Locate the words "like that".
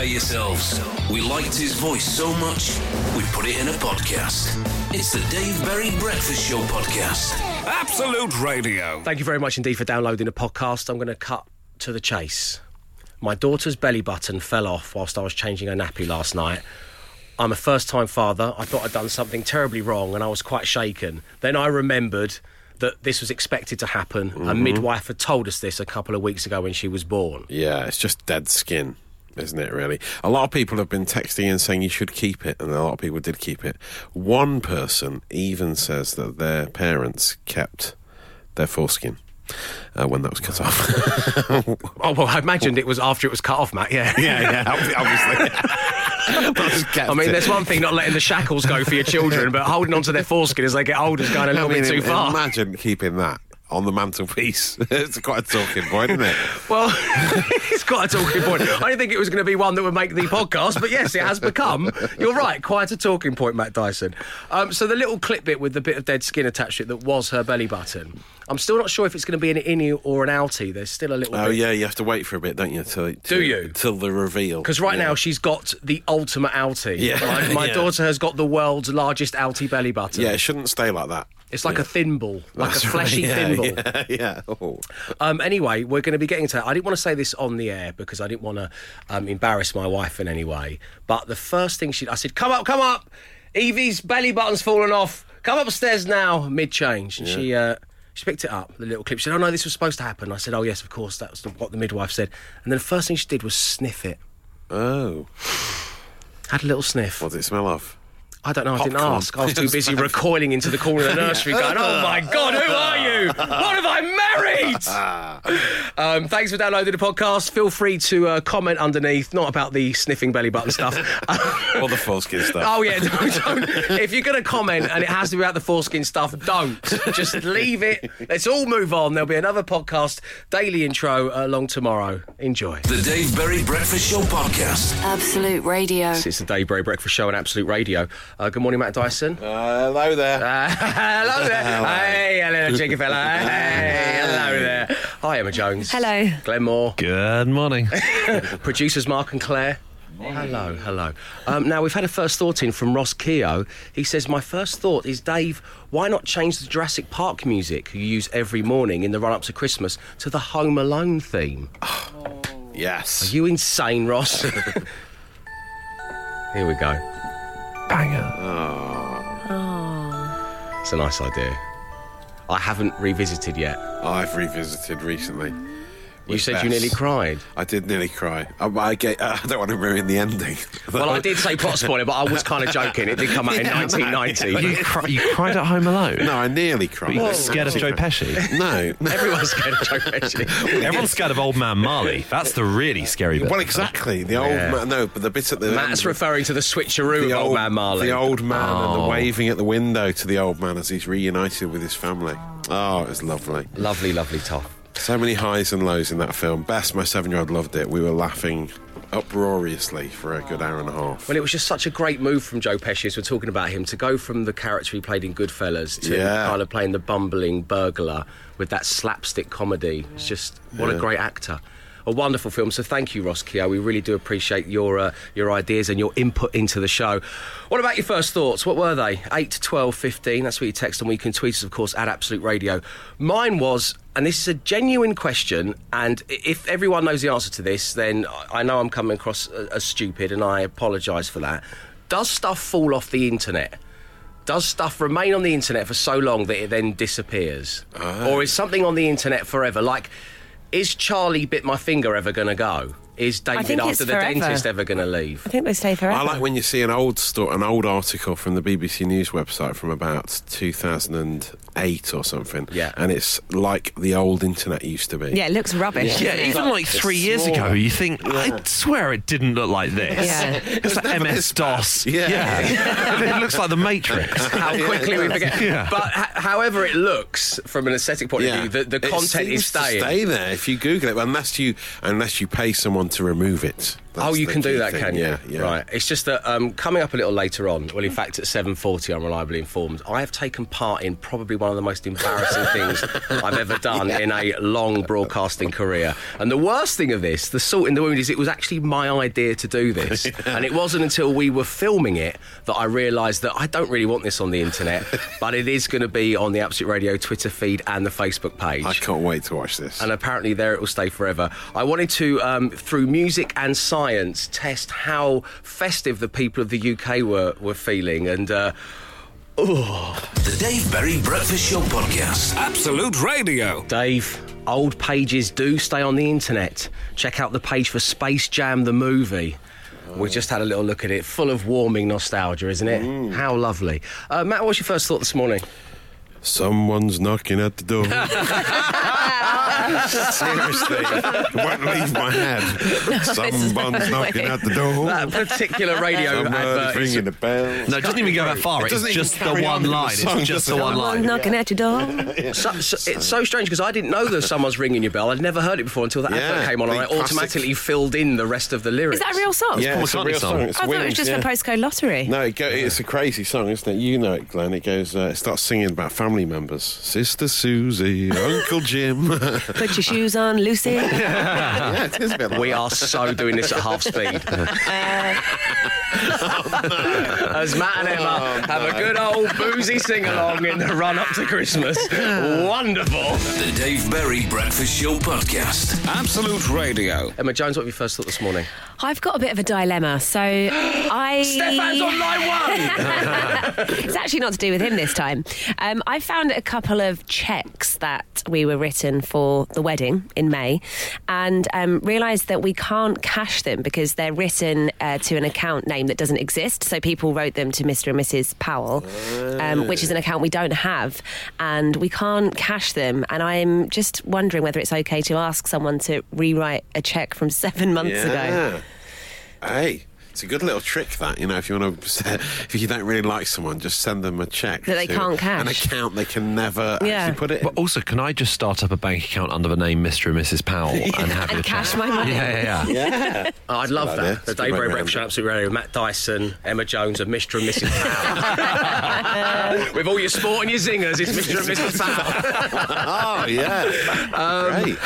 80.92-81.26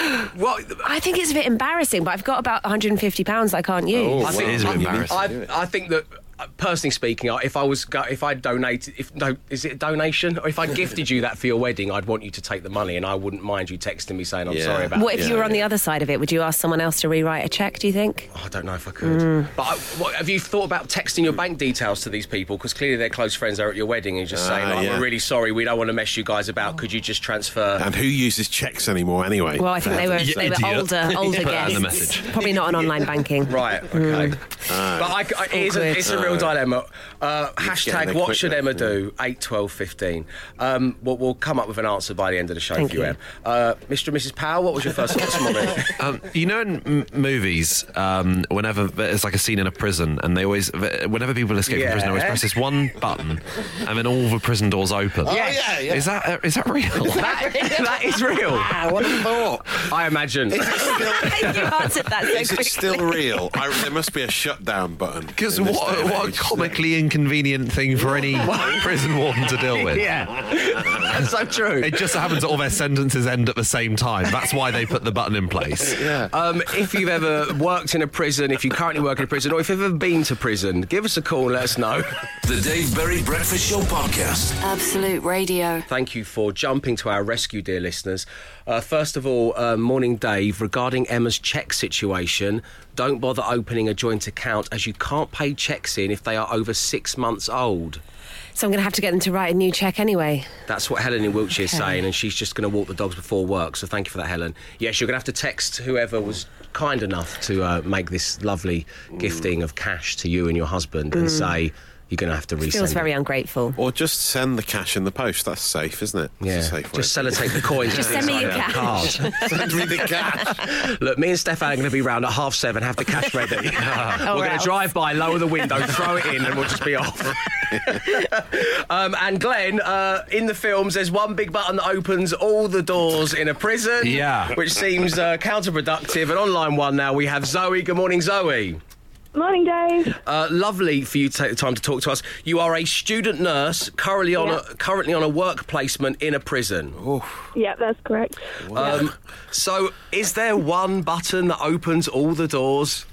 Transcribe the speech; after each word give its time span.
What? 0.40 0.64
I 0.87 1.00
think 1.00 1.19
it's 1.19 1.30
a 1.30 1.34
bit 1.34 1.46
embarrassing, 1.46 2.04
but 2.04 2.12
I've 2.12 2.25
got 2.25 2.38
about 2.38 2.62
150 2.64 3.25
pounds 3.25 3.54
I 3.54 3.62
can't 3.62 3.88
use. 3.88 4.06
Oh, 4.06 4.25
I 4.25 4.32
think 4.32 4.48
it 4.48 4.54
is 4.54 4.64
a 4.64 4.66
bit 4.69 4.76
embarrassing. 4.76 5.16
I, 5.16 5.24
I 5.50 5.67
think 5.67 5.91
that. 5.91 6.05
Uh, 6.44 6.49
Personally 6.56 6.91
speaking, 6.93 7.31
if 7.43 7.56
I 7.56 7.62
was 7.62 7.85
go, 7.85 8.02
if 8.02 8.23
I 8.23 8.35
donated, 8.35 8.94
if 8.96 9.14
no, 9.14 9.37
is 9.50 9.64
it 9.64 9.73
a 9.73 9.76
donation 9.76 10.38
or 10.38 10.49
if 10.49 10.58
I 10.58 10.67
gifted 10.67 11.11
you 11.11 11.20
that 11.23 11.38
for 11.38 11.46
your 11.46 11.58
wedding, 11.58 11.91
I'd 11.91 12.05
want 12.06 12.23
you 12.23 12.31
to 12.31 12.41
take 12.41 12.62
the 12.62 12.70
money, 12.70 12.96
and 12.96 13.05
I 13.05 13.14
wouldn't 13.14 13.43
mind 13.43 13.70
you 13.70 13.79
texting 13.79 14.17
me 14.17 14.25
saying 14.25 14.49
I'm 14.49 14.55
Yeah. 14.56 14.64
sorry 14.64 14.87
about. 14.87 15.00
What 15.00 15.14
it. 15.14 15.20
if 15.20 15.29
you 15.29 15.37
were 15.37 15.44
on 15.44 15.52
the 15.52 15.62
other 15.62 15.79
side 15.79 16.02
of 16.02 16.11
it? 16.11 16.20
Would 16.20 16.32
you 16.32 16.41
ask 16.43 16.61
someone 16.61 16.81
else 16.81 17.00
to 17.02 17.08
rewrite 17.08 17.44
a 17.44 17.49
check? 17.49 17.79
Do 17.79 17.87
you 17.87 17.93
think? 17.93 18.31
Oh, 18.37 18.43
I 18.44 18.49
don't 18.49 18.64
know 18.64 18.75
if 18.75 18.87
I 18.88 18.91
could. 18.93 19.20
Mm. 19.20 19.46
But 19.56 19.62
I, 19.62 19.75
what, 20.00 20.14
have 20.14 20.29
you 20.29 20.41
thought 20.41 20.64
about 20.64 20.88
texting 20.88 21.25
your 21.25 21.32
bank 21.32 21.58
details 21.58 22.00
to 22.02 22.11
these 22.11 22.26
people? 22.26 22.56
Because 22.56 22.73
clearly 22.73 22.97
they're 22.97 23.08
close 23.11 23.35
friends. 23.35 23.58
They're 23.58 23.70
at 23.70 23.76
your 23.76 23.87
wedding 23.87 24.19
and 24.19 24.29
just 24.29 24.47
saying, 24.47 24.64
Ah, 24.67 24.75
like, 24.76 24.85
yeah. 24.87 24.97
"We're 24.97 25.02
really 25.05 25.19
sorry. 25.19 25.52
We 25.52 25.64
don't 25.64 25.79
want 25.79 25.88
to 25.88 25.94
mess 25.94 26.17
you 26.17 26.25
guys 26.25 26.49
about. 26.49 26.76
Could 26.76 26.93
you 26.93 27.00
just 27.00 27.23
transfer?" 27.23 27.79
And 27.82 27.94
who 27.94 28.05
uses 28.05 28.49
checks 28.49 28.88
anymore 28.88 29.25
anyway? 29.25 29.58
Well, 29.58 29.73
I 29.73 29.81
think 29.81 29.97
they 29.97 30.08
were 30.08 30.19
You 30.19 30.35
they 30.35 30.49
were 30.50 30.55
idiot. 30.55 30.76
older 30.79 31.11
older 31.17 31.37
Put 31.38 31.47
that 31.47 31.67
the 31.69 31.81
guests. 31.81 31.81
message. 31.81 32.32
Probably 32.32 32.52
not 32.52 32.67
on 32.69 32.75
online 32.76 33.05
banking. 33.12 33.44
Right. 33.50 33.82
Okay. 33.94 34.29
but 34.69 34.70
I, 34.70 35.25
I, 35.38 35.44
it 35.52 35.67
is 35.67 35.76
a, 35.76 35.99
it's 35.99 36.11
a 36.11 36.19
real 36.20 36.33
dilemma. 36.38 36.84
Uh, 37.20 37.50
hashtag 37.52 38.14
What 38.14 38.26
quick 38.26 38.36
should 38.36 38.52
then, 38.52 38.58
Emma 38.60 38.70
yeah. 38.72 38.76
do? 38.76 39.14
Eight, 39.20 39.40
twelve, 39.40 39.72
fifteen. 39.72 40.26
Um, 40.58 40.96
we'll, 41.02 41.16
we'll 41.16 41.34
come 41.34 41.58
up 41.58 41.69
with 41.69 41.78
an 41.78 41.86
answer 41.86 42.14
by 42.14 42.31
the 42.31 42.38
end 42.38 42.50
of 42.50 42.54
the 42.54 42.60
show 42.60 42.75
Thank 42.75 42.90
for 42.90 42.96
you, 42.96 43.02
you. 43.02 43.08
Em. 43.08 43.16
Uh, 43.44 43.75
Mr. 43.88 44.08
and 44.08 44.16
Mrs. 44.16 44.34
Powell, 44.34 44.64
what 44.64 44.75
was 44.75 44.84
your 44.84 44.94
first 44.94 45.19
thought 45.19 45.52
this? 45.54 45.92
Um, 46.00 46.20
you 46.32 46.46
know, 46.46 46.60
in 46.60 46.81
m- 46.86 47.06
movies, 47.12 47.84
um, 47.96 48.44
whenever 48.50 48.86
there's 48.86 49.25
like 49.25 49.34
a 49.34 49.38
scene 49.38 49.58
in 49.58 49.66
a 49.66 49.72
prison, 49.72 50.19
and 50.22 50.36
they 50.36 50.44
always, 50.44 50.70
whenever 50.72 51.34
people 51.34 51.56
escape 51.58 51.81
from 51.82 51.90
prison, 51.92 52.00
they 52.00 52.08
always 52.08 52.22
Yeah. 52.22 52.28
press 52.28 52.42
this 52.42 52.56
one 52.56 52.90
button, 53.00 53.40
and 53.88 53.98
then 53.98 54.06
all 54.06 54.28
the 54.28 54.38
prison 54.40 54.70
doors 54.70 54.92
open. 54.92 55.26
Yes. 55.26 55.56
yeah, 55.69 55.80
yeah. 55.80 55.94
Is 55.94 56.04
that 56.06 56.26
uh, 56.26 56.38
is 56.42 56.54
that 56.54 56.66
real? 56.69 56.88
that, 57.14 57.52
that 57.78 58.04
is 58.04 58.22
real. 58.22 58.50
Ah, 58.52 58.88
what 58.90 59.04
a 59.04 59.08
thought. 59.22 59.66
I 59.92 60.06
imagine. 60.06 60.50
you 60.50 60.56
answered 60.60 62.06
that 62.06 62.25
so 62.25 62.30
Is 62.30 62.50
it 62.50 62.54
quickly. 62.54 62.64
still 62.64 62.96
real? 62.98 63.50
I, 63.54 63.70
there 63.82 63.90
must 63.90 64.12
be 64.12 64.22
a 64.22 64.30
shutdown 64.30 64.94
button. 64.94 65.26
Because 65.26 65.60
what, 65.60 65.94
day 65.94 66.00
and 66.02 66.10
what 66.14 66.28
a 66.28 66.33
comically 66.33 66.99
inconvenient 66.99 67.73
thing 67.73 67.97
for 67.97 68.16
any 68.16 68.35
prison 68.83 69.16
warden 69.16 69.47
to 69.49 69.56
deal 69.59 69.85
with. 69.85 69.99
yeah. 69.99 70.25
That's 71.12 71.30
so 71.30 71.44
true. 71.44 71.83
It 71.83 71.94
just 71.97 72.14
happens 72.14 72.42
that 72.42 72.49
all 72.49 72.56
their 72.56 72.71
sentences 72.71 73.26
end 73.26 73.49
at 73.49 73.56
the 73.56 73.64
same 73.64 73.97
time. 73.97 74.25
That's 74.30 74.52
why 74.52 74.71
they 74.71 74.87
put 74.87 75.04
the 75.04 75.12
button 75.12 75.37
in 75.37 75.49
place. 75.49 75.94
Yeah. 76.04 76.28
Um, 76.35 76.62
if 76.75 76.92
you've 76.92 77.09
ever 77.09 77.47
worked 77.54 77.94
in 77.94 78.02
a 78.02 78.06
prison, 78.06 78.50
if 78.50 78.62
you 78.64 78.71
currently 78.71 79.02
work 79.02 79.18
in 79.18 79.25
a 79.25 79.26
prison, 79.26 79.52
or 79.52 79.61
if 79.61 79.68
you've 79.71 79.80
ever 79.80 79.94
been 79.94 80.23
to 80.25 80.37
prison, 80.37 80.83
give 80.83 81.04
us 81.06 81.16
a 81.16 81.23
call 81.23 81.44
and 81.44 81.52
let 81.52 81.62
us 81.64 81.78
know. 81.78 82.02
The 82.47 82.61
Dave 82.61 82.94
Berry 82.94 83.23
Breakfast 83.23 83.66
Show 83.71 83.80
Podcast. 83.80 84.54
Absolute 84.62 85.23
Radio. 85.23 85.80
Thank 85.80 86.14
you 86.14 86.25
for 86.25 86.52
jumping 86.52 86.94
to 86.97 87.09
our 87.09 87.23
rescue, 87.23 87.62
dear 87.62 87.80
listeners. 87.80 88.26
Uh, 88.66 88.83
first 88.83 89.16
of 89.16 89.26
all, 89.26 89.54
uh, 89.56 89.78
morning, 89.78 90.16
Dave. 90.16 90.61
Regarding 90.61 91.09
Emma's 91.09 91.38
cheque 91.38 91.73
situation, 91.73 92.61
don't 92.96 93.18
bother 93.18 93.42
opening 93.46 93.88
a 93.88 93.94
joint 93.94 94.26
account 94.26 94.68
as 94.72 94.86
you 94.86 94.92
can't 94.94 95.30
pay 95.32 95.54
cheques 95.54 95.98
in 95.98 96.10
if 96.10 96.22
they 96.22 96.36
are 96.36 96.52
over 96.52 96.74
six 96.74 97.16
months 97.16 97.48
old. 97.48 98.00
So 98.54 98.66
I'm 98.66 98.70
going 98.70 98.78
to 98.78 98.84
have 98.84 98.92
to 98.92 99.00
get 99.00 99.10
them 99.10 99.20
to 99.20 99.32
write 99.32 99.52
a 99.52 99.56
new 99.56 99.72
check 99.72 99.98
anyway. 99.98 100.44
That's 100.68 100.88
what 100.88 101.02
Helen 101.02 101.24
in 101.24 101.32
Wiltshire 101.32 101.64
is 101.64 101.72
saying, 101.72 102.04
and 102.04 102.14
she's 102.14 102.34
just 102.34 102.54
going 102.54 102.70
to 102.70 102.74
walk 102.74 102.86
the 102.86 102.94
dogs 102.94 103.16
before 103.16 103.44
work. 103.44 103.76
So 103.76 103.86
thank 103.88 104.06
you 104.06 104.12
for 104.12 104.18
that, 104.18 104.28
Helen. 104.28 104.54
Yes, 104.78 105.00
you're 105.00 105.06
going 105.06 105.14
to 105.14 105.18
have 105.18 105.24
to 105.24 105.32
text 105.32 105.78
whoever 105.78 106.20
was 106.20 106.46
kind 106.72 107.02
enough 107.02 107.40
to 107.42 107.64
uh, 107.64 107.82
make 107.84 108.10
this 108.10 108.42
lovely 108.42 108.86
gifting 109.18 109.62
of 109.62 109.74
cash 109.74 110.16
to 110.16 110.28
you 110.28 110.46
and 110.46 110.56
your 110.56 110.66
husband, 110.66 111.16
and 111.16 111.30
say 111.30 111.72
you're 112.14 112.28
going 112.28 112.30
to 112.30 112.37
have 112.37 112.47
to 112.49 112.56
resend. 112.56 112.73
Feels 112.73 112.90
it. 112.92 112.94
very 112.94 113.12
ungrateful. 113.12 113.75
Or 113.76 113.90
just 113.90 114.21
send 114.21 114.56
the 114.56 114.62
cash 114.62 114.97
in 114.97 115.02
the 115.04 115.11
post. 115.11 115.44
That's 115.44 115.61
safe, 115.61 116.02
isn't 116.02 116.18
it? 116.21 116.30
It's 116.40 116.47
Yeah, 116.47 116.59
a 116.59 116.62
safe 116.62 116.92
way. 116.92 116.97
just 117.02 117.16
sellotape 117.16 117.52
the 117.52 117.61
coins. 117.61 117.94
Just 117.97 118.11
send 118.11 118.26
me 118.26 118.40
your 118.40 118.50
cash. 118.50 118.73
card. 118.73 119.09
send 119.49 119.75
me 119.75 119.85
the 119.87 119.97
cash. 119.97 120.99
Look, 121.00 121.18
me 121.18 121.30
and 121.30 121.38
Stefan 121.38 121.73
are 121.73 121.76
going 121.76 121.88
to 121.88 121.92
be 121.92 122.00
round 122.02 122.25
at 122.25 122.33
half 122.33 122.54
seven. 122.54 122.83
Have 122.83 122.97
the 122.97 123.04
cash 123.04 123.35
ready. 123.35 123.56
We're 123.71 124.47
going 124.47 124.59
to 124.59 124.64
drive 124.64 124.94
by, 124.94 125.12
lower 125.12 125.38
the 125.38 125.47
window, 125.47 125.78
throw 125.87 126.16
it 126.16 126.26
in, 126.26 126.44
and 126.44 126.54
we'll 126.54 126.68
just 126.68 126.85
be 126.85 126.94
off. 126.94 127.21
um, 128.90 129.14
and 129.21 129.40
Glenn, 129.40 129.80
uh, 129.80 130.25
in 130.30 130.47
the 130.47 130.54
films, 130.54 130.94
there's 130.94 131.11
one 131.11 131.35
big 131.35 131.52
button 131.52 131.76
that 131.76 131.87
opens 131.88 132.33
all 132.33 132.68
the 132.68 132.83
doors 132.83 133.35
in 133.35 133.49
a 133.49 133.54
prison. 133.54 134.02
Yeah. 134.06 134.54
Which 134.54 134.73
seems 134.73 135.18
uh, 135.18 135.37
counterproductive. 135.38 136.23
And 136.30 136.38
online 136.38 136.76
one 136.76 136.97
now, 136.97 137.12
we 137.12 137.26
have 137.26 137.47
Zoe. 137.47 137.83
Good 137.83 137.97
morning, 137.97 138.21
Zoe. 138.21 138.80
Morning, 139.35 139.64
Dave. 139.64 140.17
Uh, 140.26 140.47
lovely 140.50 141.03
for 141.03 141.19
you 141.19 141.29
to 141.29 141.37
take 141.37 141.50
the 141.50 141.57
time 141.57 141.75
to 141.75 141.83
talk 141.83 142.03
to 142.03 142.11
us. 142.12 142.23
You 142.45 142.61
are 142.61 142.76
a 142.76 142.85
student 142.85 143.41
nurse 143.41 143.91
currently 143.91 144.37
on 144.37 144.47
Yeah. 144.49 144.61
a 144.71 144.75
currently 144.76 145.12
on 145.12 145.25
a 145.25 145.29
work 145.29 145.67
placement 145.67 146.23
in 146.23 146.35
a 146.35 146.41
prison. 146.41 146.95
Yeah, 147.57 147.75
that's 147.76 147.99
correct. 148.05 148.37
Um, 148.75 149.12
so, 149.50 149.91
is 150.12 150.35
there 150.35 150.57
one 150.57 151.03
button 151.03 151.49
that 151.49 151.61
opens 151.61 152.07
all 152.07 152.33
the 152.35 152.47
doors? 152.47 153.07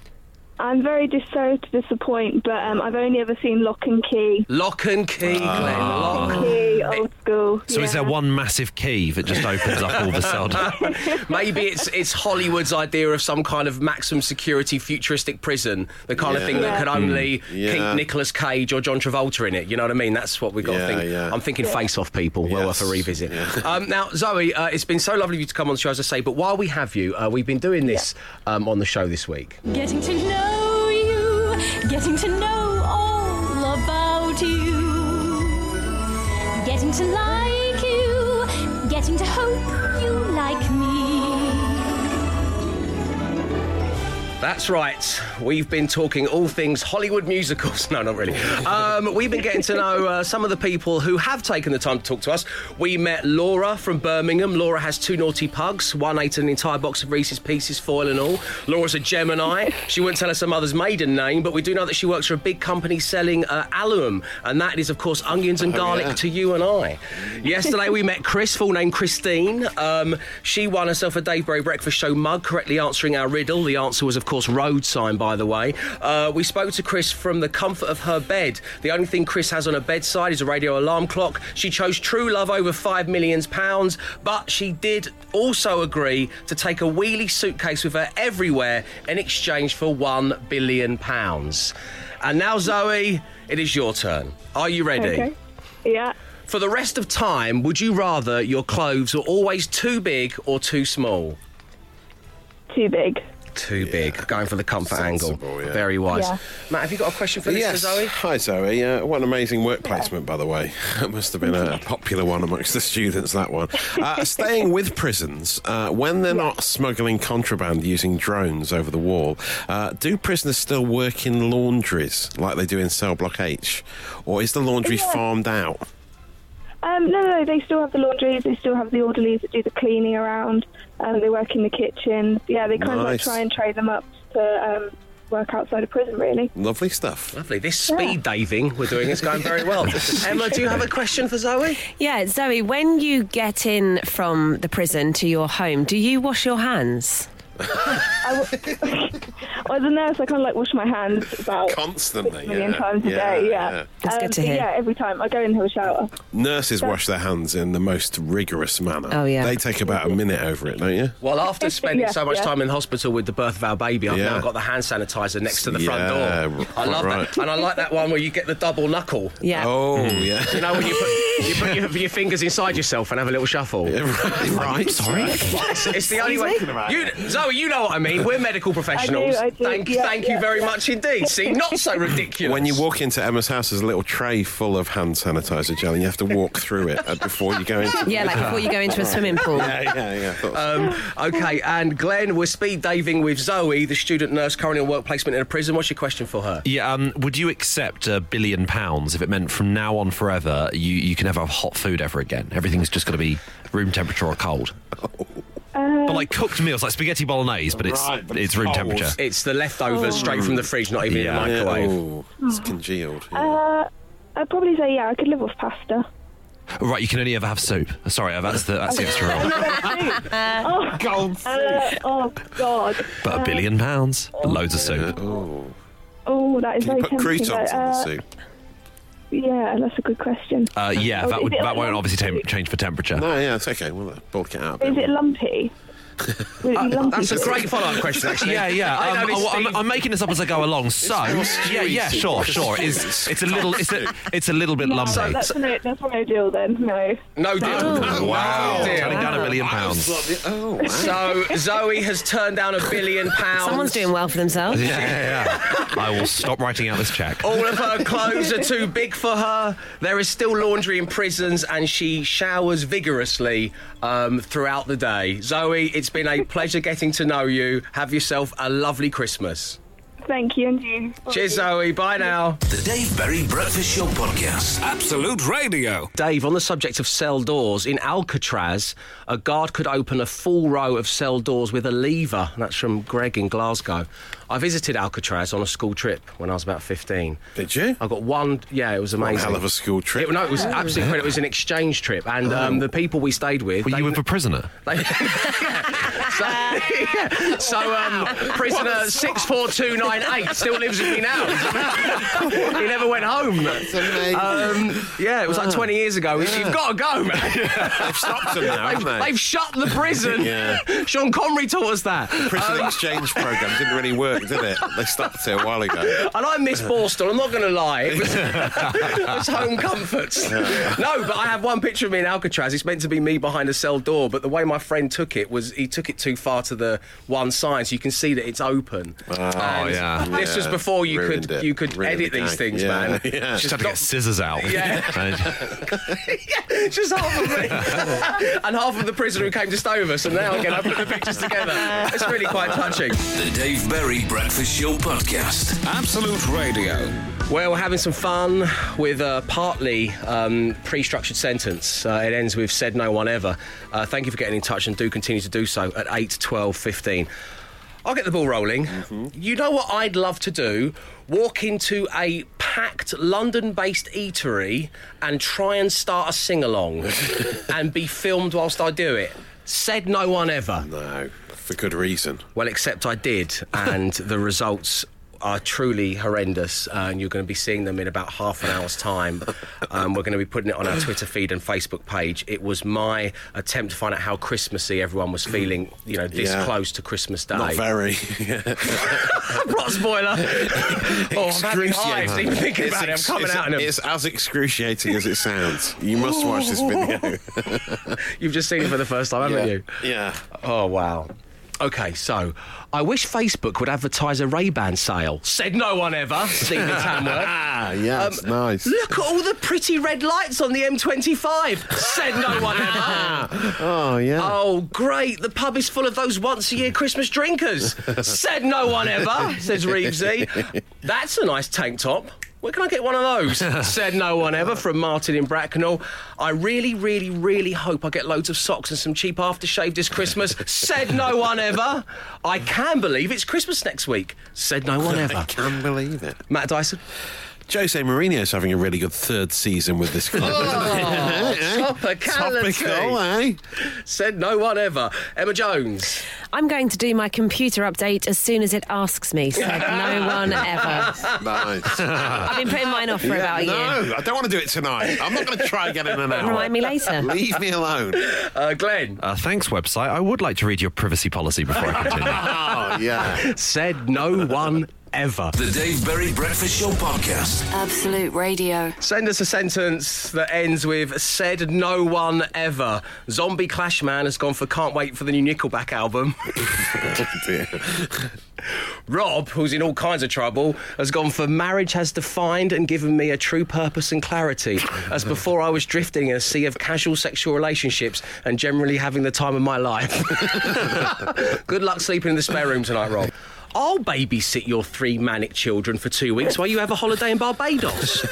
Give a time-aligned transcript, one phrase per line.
[0.62, 4.46] I'm very dis- sorry to disappoint, but um, I've only ever seen Lock and Key.
[4.48, 5.80] Lock and key, Glenn.
[5.80, 6.32] Lock Lock.
[6.38, 7.62] and Key, old school.
[7.68, 11.25] So is there one massive key that just opens up all of a sudden?
[11.30, 16.36] Maybe it's it's Hollywood's idea of some kind of maximum security futuristic prison, the kind
[16.36, 16.48] of Yeah.
[16.48, 17.74] thing that could only Yeah.
[17.74, 19.68] keep Nicolas Cage or John Travolta in it.
[19.68, 20.13] You know what I mean?
[20.13, 21.12] That's what we've got Yeah, to think.
[21.12, 21.30] yeah.
[21.34, 22.48] I'm thinking Face Off people.
[22.48, 23.32] Well worth a revisit.
[23.32, 23.50] Yeah.
[23.72, 25.91] Um, now, Zoe, uh, it's been so lovely of you to come on the show,
[25.91, 26.20] as I say.
[26.22, 28.15] But while we have you, uh, we've been doing this
[28.48, 29.60] um, on the show this week.
[29.72, 30.50] Getting to know you,
[31.91, 35.43] getting to know all about you,
[36.65, 37.40] getting to like
[44.41, 45.21] That's right.
[45.39, 47.71] We've been talking all things Hollywood musicals.
[47.91, 48.36] No, not really.
[48.65, 51.79] Um, we've been getting to know uh, some of the people who have taken the
[51.79, 52.45] time to talk to us.
[52.79, 54.55] We met Laura from Birmingham.
[54.55, 55.93] Laura has two naughty pugs.
[55.93, 58.39] One ate an entire box of Reese's Pieces, foil and all.
[58.65, 59.71] Laura's a Gemini.
[59.89, 62.27] She wouldn't tell us her mother's maiden name, but we do know that she works
[62.27, 66.05] for a big company selling uh, allium, and that is, of course, onions and garlic
[66.05, 66.13] yeah.
[66.13, 66.98] to you and I.
[67.43, 69.67] Yesterday we met Chris, full name Christine.
[69.77, 73.63] Um, she won herself a Dave Berry Breakfast Show mug, correctly answering our riddle.
[73.63, 75.73] The answer was, of course, road sign, by the way.
[76.01, 78.61] Uh, we spoke to Chris from the comfort of her bed.
[78.81, 81.41] The only thing Chris has on her bedside is a radio alarm clock.
[81.53, 86.81] She chose true love over five million pounds, but she did also agree to take
[86.81, 91.73] a wheelie suitcase with her everywhere in exchange for one billion pounds.
[92.23, 94.31] And now, Zoe, it is your turn.
[94.55, 95.09] Are you ready?
[95.09, 95.33] Okay.
[95.85, 96.13] Yeah.
[96.45, 100.59] For the rest of time, would you rather your clothes were always too big or
[100.59, 101.38] too small?
[102.75, 103.21] Too big.
[103.55, 104.27] Too big.
[104.27, 105.63] Going for the comfort Sensible, angle.
[105.65, 105.74] yeah.
[105.74, 106.24] Very wise.
[106.27, 106.38] Yeah.
[106.70, 107.72] Matt, have you got a question for this yes.
[107.74, 108.05] for Zoe?
[108.05, 108.84] Hi, Zoe.
[108.84, 110.72] Uh, what an amazing work placement, by the way.
[111.01, 113.67] It must have been a popular one amongst the students, that one.
[114.00, 119.38] Uh, staying with prisons, uh, when they're not smuggling contraband using drones over the wall,
[119.67, 123.84] uh, do prisoners still work in laundries like they do in Cell Block H?
[124.25, 125.12] Or is the laundry Yeah.
[125.12, 125.79] farmed out?
[126.83, 128.43] Um, no, no, they still have the laundries.
[128.43, 130.65] They still have the orderlies that do the cleaning around.
[131.00, 132.41] Um, they work in the kitchen.
[132.47, 133.23] Yeah, they kind of like Nice.
[133.23, 134.89] try and train them up to um,
[135.29, 136.50] work outside of prison, really.
[136.55, 137.35] Lovely stuff.
[137.35, 137.59] Lovely.
[137.59, 139.85] This speed diving we're doing is going very well.
[140.25, 141.77] Emma, do you have a question for Zoe?
[142.00, 146.45] Yeah, Zoe, when you get in from the prison to your home, do you wash
[146.45, 147.27] your hands?
[149.70, 152.46] Well, as a nurse, I kind of like wash my hands about Constantly.
[152.46, 152.77] a million yeah.
[152.77, 153.50] times a Yeah, day.
[153.50, 153.84] Yeah, yeah.
[154.01, 154.56] That's good um, to hear.
[154.56, 156.10] Yeah, every time I go in, have a shower.
[156.34, 159.10] Nurses wash their hands in the most rigorous manner.
[159.12, 159.44] Oh, yeah.
[159.46, 161.12] They take about a minute over it, don't you?
[161.22, 162.44] Well, after spending Yeah, so much yeah.
[162.44, 164.32] time in hospital with the birth of our baby, I've Yeah.
[164.32, 166.65] now got the hand sanitizer next to the front Yeah, door.
[166.75, 167.27] I love right.
[167.27, 167.38] that.
[167.38, 169.32] And I like that one where you get the double knuckle.
[169.41, 169.65] Yeah.
[169.65, 170.25] Oh, mm.
[170.25, 170.44] yeah.
[170.53, 173.32] You know, when you put, you put your, your fingers inside yourself and have a
[173.32, 173.86] little shuffle.
[173.86, 174.89] right, right.
[174.89, 175.24] Sorry.
[175.24, 176.56] It's, it's the only way.
[176.89, 178.24] You, Zoe, you know what I mean.
[178.24, 179.36] We're medical professionals.
[179.36, 179.63] I do.
[179.63, 180.65] Thank, Yeah, thank you very yeah.
[180.65, 181.27] much indeed.
[181.27, 182.51] See, not so ridiculous.
[182.51, 185.93] When you walk into Emma's house, there's a little tray full of hand sanitizer gel,
[185.93, 187.91] and you have to walk through it uh, before you go into.
[188.12, 189.58] Yeah, like before you go into a swimming pool.
[189.58, 190.50] Yeah, yeah, yeah.
[190.50, 190.96] Um,
[191.27, 195.36] okay, and Glenn, we're speed diving with Zoe, the student nurse currently on work placement
[195.36, 195.75] in a prison.
[195.75, 196.62] What's your question for her?
[196.65, 200.70] Yeah, um, would you accept a billion pounds if it meant from now on forever
[200.74, 202.50] you, you can never have hot food ever again?
[202.51, 203.38] Everything's just going to be
[203.72, 204.74] room temperature or cold.
[206.07, 208.75] But like cooked meals, like spaghetti bolognese, but it's Right, but it's it's room cold.
[208.75, 209.09] temperature.
[209.17, 211.43] It's the leftovers straight from the fridge, not even Yeah.
[211.45, 211.89] in the microwave.
[211.91, 213.27] Oh, it's congealed.
[213.31, 213.39] yeah.
[213.39, 213.89] Uh,
[214.35, 216.05] I'd probably say yeah, I could live off pasta.
[216.79, 217.89] Right, you can only ever have soup.
[218.07, 219.51] Sorry, that's the that's the extra rule.
[220.33, 222.95] oh, uh, oh God.
[223.23, 225.19] But a billion pounds, loads of soup.
[225.19, 225.65] oh,
[226.27, 227.19] Oh, that is can you put tempting.
[227.27, 228.23] croutons in uh, the soup?
[229.31, 230.67] Yeah, that's a good question.
[230.75, 232.47] Uh, yeah, Oh, that is would that won't obviously lumpy?
[232.47, 233.17] change for temperature.
[233.17, 233.91] No, yeah, it's okay.
[233.91, 234.81] We'll uh, bulk it out.
[234.83, 235.71] A Is bit it it be lumpy?
[236.63, 238.54] That's a great follow-up question, actually.
[238.54, 238.98] Yeah, yeah.
[238.98, 240.90] I Um, know this I, am I'm making this up as I go along.
[240.92, 241.16] So,
[241.72, 242.75] yeah, yeah, sure, sure.
[242.80, 245.34] It's it's a little it's a, it's a little bit No, lumpy.
[245.34, 246.78] That's no, that's no deal then.
[246.80, 247.18] No.
[247.38, 247.70] No deal.
[247.72, 248.98] Oh, Wow, No deal.
[248.98, 250.42] turning down a billion pounds.
[250.46, 250.88] Oh, wow.
[250.88, 253.66] So Zoe has turned down a billion pounds.
[253.66, 254.82] Someone's doing well for themselves.
[254.82, 256.01] Yeah, yeah, yeah.
[256.01, 257.44] I will stop writing out this check.
[257.44, 259.75] All of her clothes are too big for her.
[260.00, 263.74] There is still laundry in prisons, and she showers vigorously
[264.04, 265.42] um, throughout the day.
[265.42, 267.82] Zoe, it's been a pleasure getting to know you.
[267.94, 269.80] Have yourself a lovely Christmas.
[270.27, 271.13] Thank you, and you.
[271.32, 271.91] Cheers, Zoe.
[271.91, 272.51] Bye now.
[272.70, 274.80] The Dave Berry Breakfast Show Podcast.
[274.82, 276.10] Absolute Radio.
[276.15, 278.96] Dave, on the subject of cell doors, in Alcatraz,
[279.27, 282.51] a guard could open a full row of cell doors with a lever.
[282.58, 284.06] That's from Greg in Glasgow.
[284.51, 287.38] I visited Alcatraz on a school trip when I was about 15.
[287.55, 287.96] Did you?
[288.01, 289.48] I got one, yeah, it was One amazing.
[289.48, 290.29] hell of a school trip.
[290.29, 291.25] It, no, it was absolutely incredible.
[291.25, 293.86] It was an exchange trip, and um, the people we stayed with.
[293.86, 294.70] Were they- you with a prisoner?
[294.86, 295.03] they-
[296.31, 297.58] so, yeah.
[297.58, 301.46] so um, prisoner six four two nine eight still lives with me now.
[302.50, 303.60] he never went home.
[303.60, 304.36] amazing.
[304.36, 306.39] Um, yeah, it was like twenty years ago.
[306.39, 307.51] You've got to go, man.
[308.01, 309.25] They've stopped them now, They've, haven't they?
[309.25, 310.41] they've shut the prison.
[310.43, 310.79] Yeah.
[311.05, 312.29] Sean Connery taught us that.
[312.29, 314.77] Prison exchange program didn't really work, did it?
[314.98, 316.29] They stopped it a while ago.
[316.33, 318.01] And I miss Borstal, I'm not going to lie.
[318.12, 320.50] It was, it was home comforts.
[320.50, 322.74] No, but I have one picture of me in Alcatraz.
[322.74, 325.36] It's meant to be me behind a cell door, but the way my friend took
[325.36, 328.33] it was he took it too far to the one side, so you can see
[328.33, 329.15] that it's open.
[329.29, 330.25] Oh, And yeah.
[330.25, 331.63] This was before you ruined could it.
[331.63, 333.21] you could Ruined edit the these things, Yeah, man.
[333.25, 333.39] yeah.
[333.57, 334.69] Just Just had to not- get scissors out.
[334.69, 335.12] Yeah.
[335.19, 337.67] And- just half of me
[338.63, 340.81] and half of the prisoner who came to stay with us, and now again I
[340.81, 341.74] put the pictures together.
[342.13, 343.10] It's really quite touching.
[343.12, 345.84] The Dave Berry Breakfast Show Podcast.
[345.86, 346.96] Absolute Radio.
[347.50, 352.06] Well, we're having some fun with a partly um, pre-structured sentence.
[352.06, 353.58] Uh, it ends with "said no one ever."
[353.92, 356.38] Uh, thank you for getting in touch, and do continue to do so at 8,
[356.40, 357.28] 12, 15.
[358.06, 358.88] I'll get the ball rolling.
[359.34, 360.94] You know what I'd love to do?
[361.28, 364.90] Walk into a packed London-based eatery
[365.22, 367.06] and try and start a sing-along,
[367.74, 369.32] and be filmed whilst I do it.
[369.66, 370.84] Said no one ever.
[370.90, 371.30] No,
[371.72, 372.40] for good reason.
[372.56, 375.06] Well, except I did, and the results
[375.44, 376.88] are truly horrendous.
[376.88, 379.44] Uh, and you're going to be seeing them in about half an hour's time.
[379.90, 382.44] Um, we're going to be putting it on our Twitter feed and Facebook page.
[382.48, 386.50] It was my attempt to find out how Christmassy everyone was feeling, you know, this
[386.50, 386.66] Yeah.
[386.66, 387.58] close to Christmas Day.
[387.58, 388.13] Not very.
[389.68, 390.36] Plot spoiler.
[391.36, 393.12] oh, hives even thinking about it.
[393.12, 393.82] I'm coming it's, out in them.
[393.82, 395.96] it's as excruciating as it sounds.
[396.01, 397.38] You must watch this video.
[398.40, 399.84] You've just seen it for the first time, haven't you?
[400.04, 400.36] Yeah.
[400.63, 401.28] Oh, wow.
[401.81, 402.53] Okay, so
[402.93, 405.39] I wish Facebook would advertise a Ray-Ban sale.
[405.41, 406.45] Said no one ever.
[406.47, 407.45] Stephen Tamworth.
[407.81, 408.85] Ah, yeah, it's nice.
[408.85, 411.91] Look at all the pretty red lights on the M25.
[411.93, 413.73] Said no one ever.
[413.79, 414.39] Oh, yeah.
[414.43, 415.41] Oh, great.
[415.41, 417.95] The pub is full of those once a year Christmas drinkers.
[418.25, 420.83] Said no one ever, says Reevesy.
[421.01, 422.29] That's a nice tank top.
[422.62, 423.58] Where can I get one of those?
[423.88, 426.00] Said no one ever from Martin in Bracknell.
[426.38, 430.07] I really, really, really hope I get loads of socks and some cheap aftershave this
[430.09, 430.55] Christmas.
[430.68, 432.03] Said no one ever.
[432.46, 434.35] I can believe it's Christmas next week.
[434.53, 435.35] Said no one ever.
[435.38, 436.35] I can't believe it.
[436.50, 437.00] Matt Dyson.
[437.74, 440.51] Jose Mourinho's having a really good third season with this club.
[440.53, 441.55] Oh,
[441.96, 442.77] topicality.
[442.79, 443.53] Topical, eh?
[444.05, 445.10] Said no one ever.
[445.38, 446.22] Emma Jones.
[446.53, 450.27] I'm going to do my computer update as soon as it asks me, said no
[450.27, 451.14] one ever.
[451.44, 452.00] Nice.
[452.00, 453.74] I've been putting mine off for about a year.
[453.74, 455.18] no, I don't want to do it tonight.
[455.22, 456.50] I'm not going to try again in an hour.
[456.50, 457.22] Remind me later.
[457.22, 458.14] Leave me alone.
[458.55, 459.20] Uh, Glenn.
[459.24, 460.10] Uh, thanks, website.
[460.10, 462.31] I would like to read your privacy policy before I continue.
[462.94, 463.55] Oh, yeah.
[463.55, 465.51] Said no one ever.
[465.53, 467.69] The Dave Berry Breakfast Show Podcast.
[467.71, 468.93] Absolute Radio.
[469.00, 473.01] Send us a sentence that ends with said no one ever.
[473.29, 476.35] Zombie Clash Man has gone for can't wait for the new Nickelback album.
[477.03, 477.67] Oh, dear.
[479.07, 483.17] Rob, who's in all kinds of trouble, has gone for marriage has defined and given
[483.17, 484.79] me a true purpose and clarity.
[485.11, 489.24] As before I was drifting in a sea of casual sexual relationships and generally having
[489.24, 490.11] the time of my life.
[491.67, 493.31] Good luck sleeping in the spare room tonight, Rob.
[493.74, 497.37] I'll babysit your three manic children for two weeks while you have a holiday in
[497.37, 498.25] Barbados,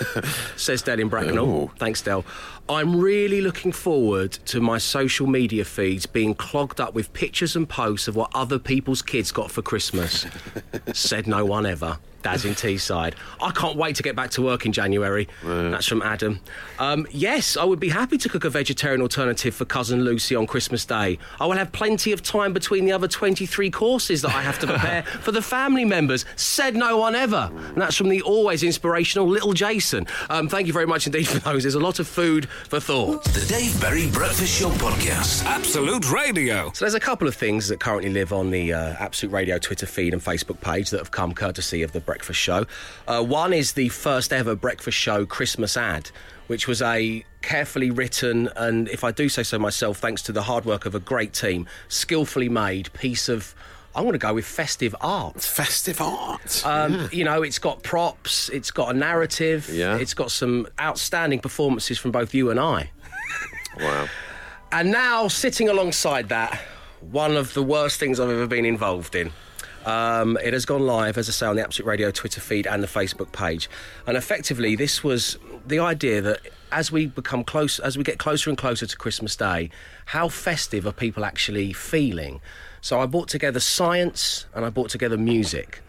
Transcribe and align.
says 0.57 0.81
Del 0.81 0.99
in 0.99 1.07
Bracknell. 1.07 1.47
Ooh. 1.47 1.71
Thanks, 1.77 2.01
Del. 2.01 2.25
I'm 2.69 2.99
really 2.99 3.41
looking 3.41 3.71
forward 3.71 4.32
to 4.45 4.62
my 4.62 4.77
social 4.77 5.25
media 5.25 5.65
feeds 5.65 6.05
being 6.05 6.36
clogged 6.36 6.79
up 6.79 6.93
with 6.93 7.12
pictures 7.13 7.55
and 7.55 7.67
posts 7.67 8.08
of 8.08 8.15
what 8.15 8.29
other 8.36 8.60
people's 8.60 9.01
kids 9.01 9.32
got 9.32 9.49
for 9.49 9.63
Christmas. 9.63 10.27
Said 10.93 11.25
no 11.25 11.43
one 11.43 11.65
ever. 11.65 11.97
Daz 12.21 12.45
in 12.45 12.53
Teesside. 12.53 13.13
I 13.41 13.51
can't 13.51 13.77
wait 13.77 13.95
to 13.97 14.03
get 14.03 14.15
back 14.15 14.32
to 14.32 14.41
work 14.41 14.65
in 14.65 14.71
January. 14.71 15.27
That's 15.43 15.88
from 15.88 16.01
Adam. 16.01 16.39
Um, 16.77 17.08
yes, 17.12 17.58
I 17.58 17.63
would 17.63 17.79
be 17.79 17.89
happy 17.89 18.17
to 18.17 18.29
cook 18.29 18.45
a 18.45 18.49
vegetarian 18.49 19.01
alternative 19.01 19.55
for 19.55 19.65
cousin 19.65 20.03
Lucy 20.03 20.36
on 20.36 20.47
Christmas 20.47 20.86
Day. 20.86 21.17
I 21.39 21.45
will 21.45 21.58
have 21.58 21.71
plenty 21.71 22.12
of 22.12 22.21
time 22.21 22.53
between 22.53 22.86
the 22.86 22.91
other 22.91 23.08
23 23.08 23.69
courses 23.71 24.21
that 24.21 24.34
I 24.34 24.41
have 24.41 24.60
to 24.60 24.67
prepare 24.67 25.03
for 25.21 25.32
the 25.32 25.41
family 25.41 25.86
members. 25.86 26.25
Said 26.36 26.75
no 26.75 26.97
one 26.97 27.15
ever. 27.15 27.49
And 27.53 27.77
that's 27.77 27.95
from 27.95 28.10
the 28.10 28.21
always 28.21 28.63
inspirational 28.63 29.27
little 29.27 29.53
Jason. 29.53 30.08
Um, 30.29 30.47
thank 30.49 30.67
you 30.67 30.73
very 30.73 30.88
much 30.88 31.05
indeed 31.05 31.27
for 31.27 31.39
those. 31.39 31.63
There's 31.63 31.75
a 31.75 31.79
lot 31.79 31.99
of 31.99 32.08
food 32.08 32.47
for 32.49 32.79
thought. 32.79 33.23
The 33.25 33.45
Dave 33.47 33.79
Berry 33.82 34.10
Breakfast 34.10 34.60
Show 34.60 34.69
Podcast. 34.71 35.45
Absolute 35.45 36.12
Radio. 36.12 36.71
So 36.73 36.86
there's 36.86 36.93
a 36.93 36.99
couple 36.99 37.27
of 37.27 37.36
things 37.36 37.67
that 37.67 37.79
currently 37.79 38.10
live 38.12 38.34
on 38.34 38.51
the 38.51 38.73
uh, 38.73 38.95
Absolute 38.99 39.32
Radio 39.32 39.58
Twitter 39.58 39.86
feed 39.86 40.13
and 40.13 40.21
Facebook 40.21 40.62
page 40.62 40.89
that 40.91 40.97
have 40.99 41.12
come 41.12 41.34
courtesy 41.34 41.84
of 41.84 41.91
the 41.91 41.99
Breakfast 42.10 42.39
Show. 42.39 42.65
Uh, 43.08 43.24
one 43.24 43.54
is 43.54 43.74
the 43.74 43.89
first 43.89 44.34
ever 44.34 44.56
Breakfast 44.56 44.98
Show 44.98 45.28
Christmas 45.28 45.78
ad, 45.78 46.10
which 46.48 46.67
was 46.67 46.82
a 46.82 47.24
carefully 47.43 47.91
written 47.91 48.50
and, 48.56 48.88
if 48.89 49.04
I 49.04 49.12
do 49.12 49.30
say 49.30 49.43
so 49.43 49.60
myself, 49.60 50.00
thanks 50.00 50.24
to 50.24 50.32
the 50.32 50.41
hard 50.41 50.65
work 50.65 50.88
of 50.88 50.95
a 50.95 51.00
great 51.00 51.34
team, 51.34 51.67
skillfully 51.88 52.50
made 52.50 52.91
piece 52.93 53.30
of. 53.30 53.54
I'm 53.95 54.04
going 54.04 54.13
to 54.13 54.17
go 54.19 54.34
with 54.34 54.45
festive 54.45 54.95
art. 55.02 55.39
Festive 55.41 56.02
art. 56.02 56.65
Um, 56.65 57.10
You 57.12 57.26
know, 57.26 57.43
it's 57.43 57.60
got 57.60 57.84
props, 57.84 58.50
it's 58.50 58.72
got 58.72 58.89
a 58.89 58.98
narrative, 58.98 59.69
Yeah. 59.72 59.98
it's 59.98 60.13
got 60.15 60.32
some 60.32 60.67
outstanding 60.80 61.39
performances 61.41 61.98
from 62.00 62.12
both 62.12 62.34
you 62.34 62.50
and 62.50 62.60
I. 62.60 62.89
wow. 63.80 64.08
And 64.72 64.91
now, 64.91 65.28
sitting 65.28 65.69
alongside 65.69 66.30
that, 66.30 66.60
one 67.02 67.36
of 67.38 67.54
the 67.54 67.63
worst 67.63 68.00
things 68.00 68.19
I've 68.19 68.30
ever 68.30 68.48
been 68.48 68.65
involved 68.65 69.13
in. 69.15 69.32
Um, 69.85 70.37
it 70.43 70.53
has 70.53 70.65
gone 70.65 70.85
live, 70.85 71.17
as 71.17 71.29
I 71.29 71.31
say, 71.31 71.45
on 71.47 71.55
the 71.55 71.63
Absolute 71.63 71.87
Radio 71.87 72.11
Twitter 72.11 72.41
feed 72.41 72.67
and 72.67 72.83
the 72.83 72.87
Facebook 72.87 73.31
page. 73.31 73.69
And 74.05 74.17
effectively, 74.17 74.75
this 74.75 75.03
was 75.03 75.37
the 75.65 75.79
idea 75.79 76.21
that 76.21 76.39
as 76.71 76.91
we 76.91 77.07
become 77.07 77.43
close, 77.43 77.79
as 77.79 77.97
we 77.97 78.03
get 78.03 78.19
closer 78.19 78.49
and 78.49 78.57
closer 78.57 78.85
to 78.85 78.97
Christmas 78.97 79.35
Day, 79.35 79.69
how 80.05 80.29
festive 80.29 80.85
are 80.85 80.91
people 80.91 81.25
actually 81.25 81.73
feeling? 81.73 82.41
So 82.81 82.99
I 82.99 83.05
brought 83.05 83.27
together 83.29 83.59
science 83.59 84.45
and 84.53 84.65
I 84.65 84.69
brought 84.69 84.89
together 84.89 85.17
music. 85.17 85.81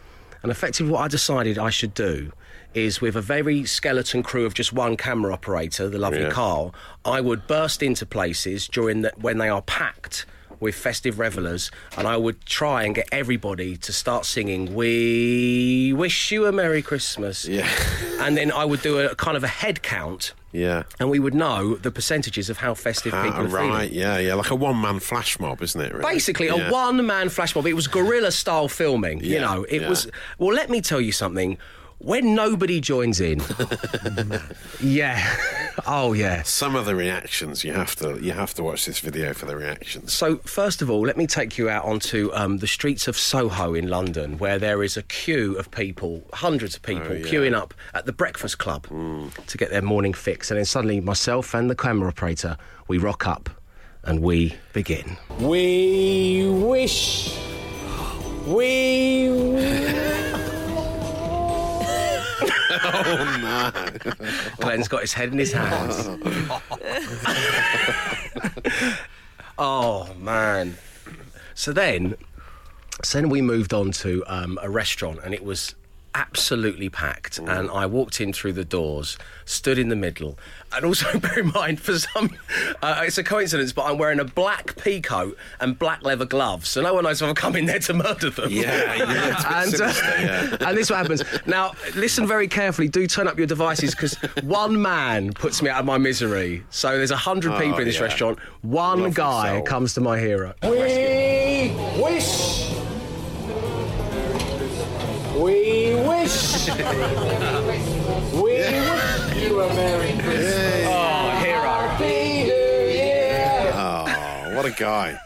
And 0.42 0.50
effectively, 0.50 0.92
what 0.92 1.00
I 1.00 1.08
decided 1.08 1.58
I 1.58 1.70
should 1.70 1.94
do 1.94 2.32
is 2.72 3.00
with 3.00 3.16
a 3.16 3.20
very 3.20 3.64
skeleton 3.64 4.22
crew 4.22 4.46
of 4.46 4.54
just 4.54 4.72
one 4.72 4.96
camera 4.96 5.32
operator, 5.32 5.88
the 5.88 5.98
lovely 5.98 6.22
Yeah. 6.22 6.30
Carl, 6.30 6.74
I 7.04 7.20
would 7.20 7.46
burst 7.46 7.82
into 7.82 8.06
places 8.06 8.68
during 8.68 9.02
the, 9.02 9.12
when 9.16 9.38
they 9.38 9.48
are 9.48 9.62
packed 9.62 10.24
with 10.60 10.74
festive 10.74 11.18
revelers, 11.18 11.70
and 11.96 12.06
I 12.06 12.16
would 12.16 12.44
try 12.46 12.84
and 12.84 12.94
get 12.94 13.08
everybody 13.10 13.76
to 13.78 13.92
start 13.92 14.24
singing 14.26 14.74
"We 14.74 15.92
Wish 15.96 16.30
You 16.32 16.46
a 16.46 16.52
Merry 16.52 16.82
Christmas." 16.82 17.46
Yeah. 17.46 17.68
and 18.20 18.36
then 18.36 18.52
I 18.52 18.64
would 18.64 18.82
do 18.82 18.98
a 18.98 19.14
kind 19.14 19.36
of 19.36 19.44
a 19.44 19.48
head 19.48 19.82
count. 19.82 20.34
Yeah. 20.52 20.82
And 20.98 21.08
we 21.10 21.20
would 21.20 21.34
know 21.34 21.76
the 21.76 21.92
percentages 21.92 22.50
of 22.50 22.58
how 22.58 22.74
festive 22.74 23.14
Ah, 23.14 23.22
people 23.22 23.42
are 23.46 23.48
feeling. 23.48 23.70
right, 23.70 23.92
yeah, 23.92 24.18
yeah, 24.18 24.34
like 24.34 24.50
a 24.50 24.56
one-man 24.56 24.98
flash 24.98 25.38
mob, 25.38 25.62
isn't 25.62 25.80
it? 25.80 25.92
Really? 25.94 26.12
Basically, 26.12 26.46
Yeah. 26.48 26.68
a 26.68 26.72
one 26.72 27.06
man 27.06 27.28
flash 27.28 27.54
mob. 27.54 27.66
It 27.68 27.74
was 27.74 27.86
guerrilla 27.86 28.32
style 28.32 28.66
filming. 28.66 29.22
You 29.22 29.38
know, 29.40 29.64
it 29.68 29.82
yeah. 29.82 29.88
was. 29.88 30.08
Well, 30.38 30.52
let 30.54 30.68
me 30.68 30.80
tell 30.80 31.00
you 31.00 31.12
something. 31.12 31.56
When 32.02 32.34
nobody 32.34 32.80
joins 32.80 33.20
in, 33.20 33.42
yeah, 34.80 35.36
oh 35.86 36.14
yeah. 36.14 36.42
Some 36.44 36.74
of 36.74 36.86
the 36.86 36.94
reactions 36.96 37.62
you 37.62 37.74
have 37.74 37.94
to 37.96 38.18
you 38.22 38.32
have 38.32 38.54
to 38.54 38.62
watch 38.62 38.86
this 38.86 39.00
video 39.00 39.34
for 39.34 39.44
the 39.44 39.54
reactions. 39.54 40.10
So, 40.14 40.38
first 40.38 40.80
of 40.80 40.90
all, 40.90 41.02
let 41.02 41.18
me 41.18 41.26
take 41.26 41.58
you 41.58 41.68
out 41.68 41.84
onto 41.84 42.30
um, 42.32 42.56
the 42.58 42.66
streets 42.66 43.06
of 43.06 43.18
Soho 43.18 43.74
in 43.74 43.88
London, 43.88 44.38
where 44.38 44.58
there 44.58 44.82
is 44.82 44.96
a 44.96 45.02
queue 45.02 45.58
of 45.58 45.70
people, 45.70 46.22
hundreds 46.32 46.74
of 46.74 46.80
people, 46.80 47.08
Oh, 47.10 47.12
yeah. 47.16 47.26
queuing 47.26 47.54
up 47.54 47.74
at 47.92 48.06
the 48.06 48.12
Breakfast 48.12 48.56
Club 48.56 48.86
to 49.46 49.58
get 49.58 49.68
their 49.70 49.82
morning 49.82 50.14
fix. 50.14 50.50
And 50.50 50.56
then 50.56 50.64
suddenly, 50.64 51.00
myself 51.02 51.54
and 51.54 51.68
the 51.68 51.76
camera 51.76 52.08
operator, 52.08 52.56
we 52.88 52.96
rock 52.96 53.26
up 53.26 53.50
and 54.04 54.22
we 54.22 54.54
begin. 54.72 55.18
We 55.38 56.48
wish. 56.48 57.36
We. 58.46 59.28
Glenn's 64.58 64.88
got 64.88 65.02
his 65.02 65.12
head 65.12 65.32
in 65.32 65.38
his 65.38 65.52
hands. 65.52 66.08
oh 69.58 70.12
man. 70.18 70.76
So 71.54 71.72
then, 71.72 72.16
so 73.02 73.18
then 73.18 73.28
we 73.28 73.42
moved 73.42 73.74
on 73.74 73.90
to 73.92 74.24
um, 74.26 74.58
a 74.62 74.70
restaurant, 74.70 75.20
and 75.24 75.34
it 75.34 75.44
was 75.44 75.74
absolutely 76.14 76.88
packed. 76.88 77.38
And 77.38 77.70
I 77.70 77.86
walked 77.86 78.20
in 78.20 78.32
through 78.32 78.52
the 78.54 78.64
doors, 78.64 79.16
stood 79.44 79.78
in 79.78 79.88
the 79.88 79.96
middle, 79.96 80.38
and 80.74 80.84
also 80.84 81.18
bear 81.18 81.40
in 81.40 81.52
mind 81.52 81.80
for 81.80 81.98
some, 81.98 82.36
uh, 82.82 83.02
it's 83.04 83.18
a 83.18 83.24
coincidence, 83.24 83.72
but 83.72 83.84
I'm 83.84 83.98
wearing 83.98 84.20
a 84.20 84.24
black 84.24 84.76
pea 84.82 85.00
coat 85.00 85.36
and 85.60 85.78
black 85.78 86.02
leather 86.02 86.24
gloves, 86.24 86.68
so 86.68 86.82
no 86.82 86.94
one 86.94 87.04
knows 87.04 87.22
if 87.22 87.28
I'm 87.28 87.34
coming 87.34 87.66
there 87.66 87.78
to 87.80 87.94
murder 87.94 88.30
them. 88.30 88.50
Yeah, 88.50 88.94
yeah, 88.94 89.66
it's 89.70 89.80
a 89.80 89.80
bit 89.80 89.80
and, 89.80 89.90
uh, 89.90 89.94
yeah. 90.20 90.56
and 90.68 90.76
this 90.76 90.86
is 90.86 90.90
what 90.90 90.98
happens. 90.98 91.22
Now, 91.46 91.72
listen 91.94 92.26
very 92.26 92.48
carefully. 92.48 92.88
Do 92.88 93.06
turn 93.06 93.26
up 93.28 93.38
your 93.38 93.46
devices 93.46 93.94
because 93.94 94.14
one 94.42 94.80
man 94.80 95.32
puts 95.32 95.62
me 95.62 95.70
out 95.70 95.80
of 95.80 95.86
my 95.86 95.98
misery. 95.98 96.64
So 96.70 96.96
there's 96.96 97.10
a 97.10 97.16
hundred 97.16 97.58
people 97.60 97.78
in 97.80 97.84
this 97.84 97.96
Oh, 97.96 98.00
yeah. 98.00 98.04
restaurant. 98.04 98.38
One 98.62 98.98
Lovely 99.00 99.14
guy 99.14 99.56
soul. 99.56 99.62
comes 99.64 99.94
to 99.94 100.00
my 100.00 100.18
hero. 100.18 100.54
We 100.62 101.72
wish. 102.02 102.89
We 105.40 105.94
wish. 105.94 106.68
we 106.68 106.82
wish 108.42 108.70
you 109.42 109.60
a 109.62 109.74
Merry 109.74 110.12
Christmas. 110.12 110.86
Oh, 110.86 111.30
hero. 111.42 111.62
Happy 111.62 112.44
New 112.44 112.92
Year. 112.92 113.72
Oh, 113.74 114.52
what 114.54 114.66
a 114.66 114.70
guy! 114.70 115.18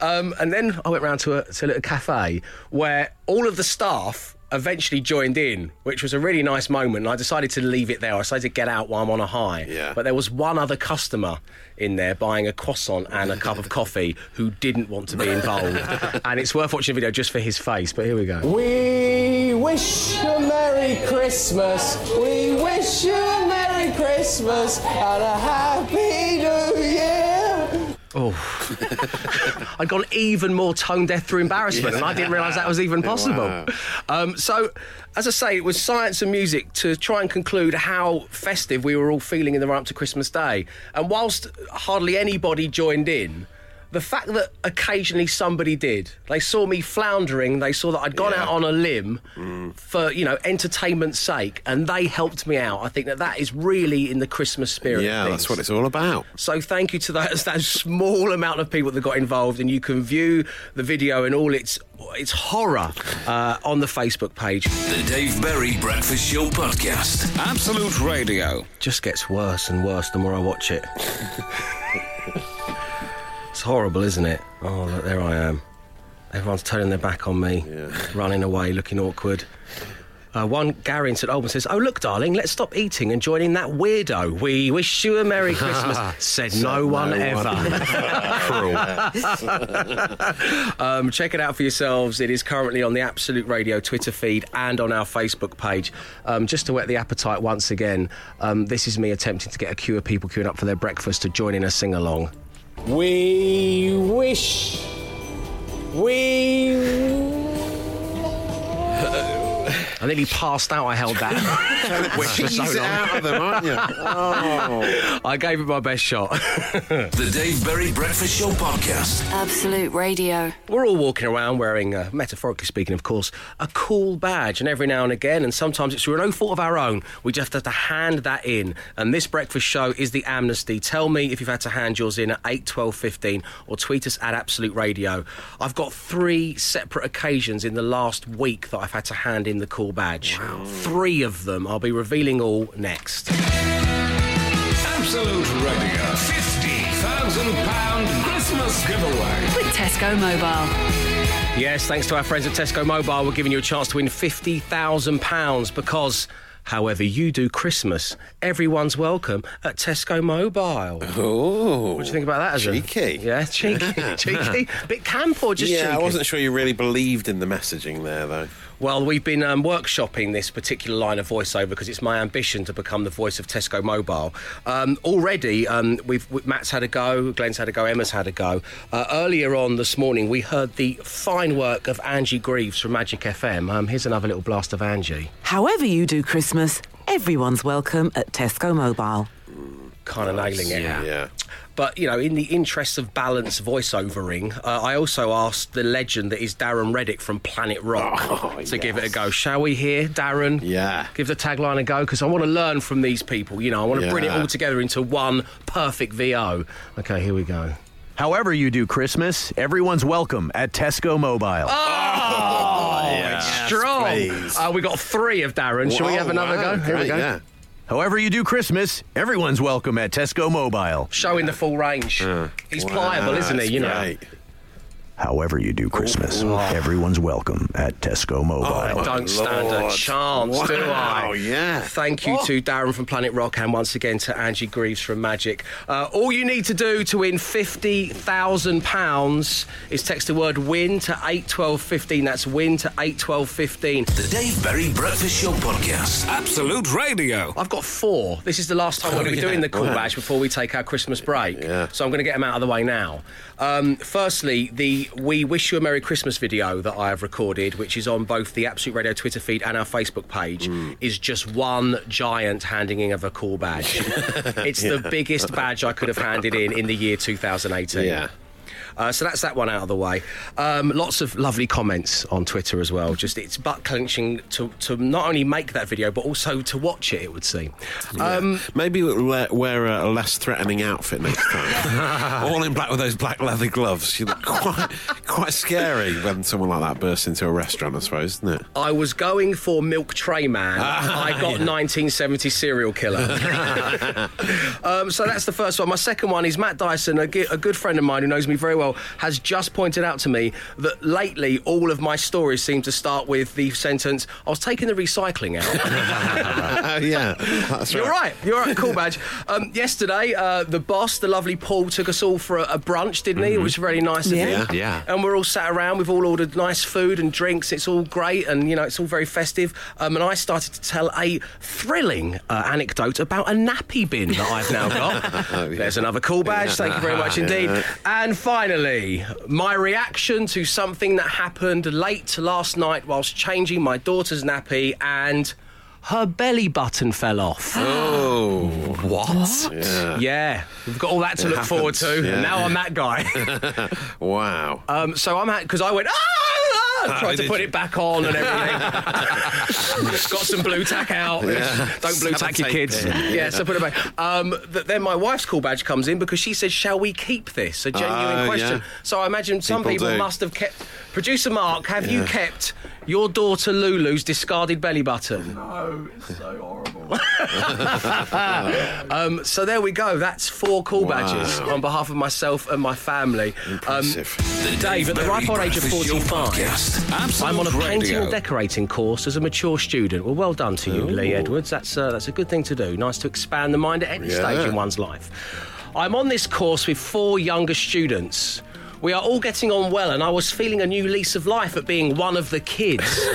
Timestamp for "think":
52.90-53.06, 162.12-162.22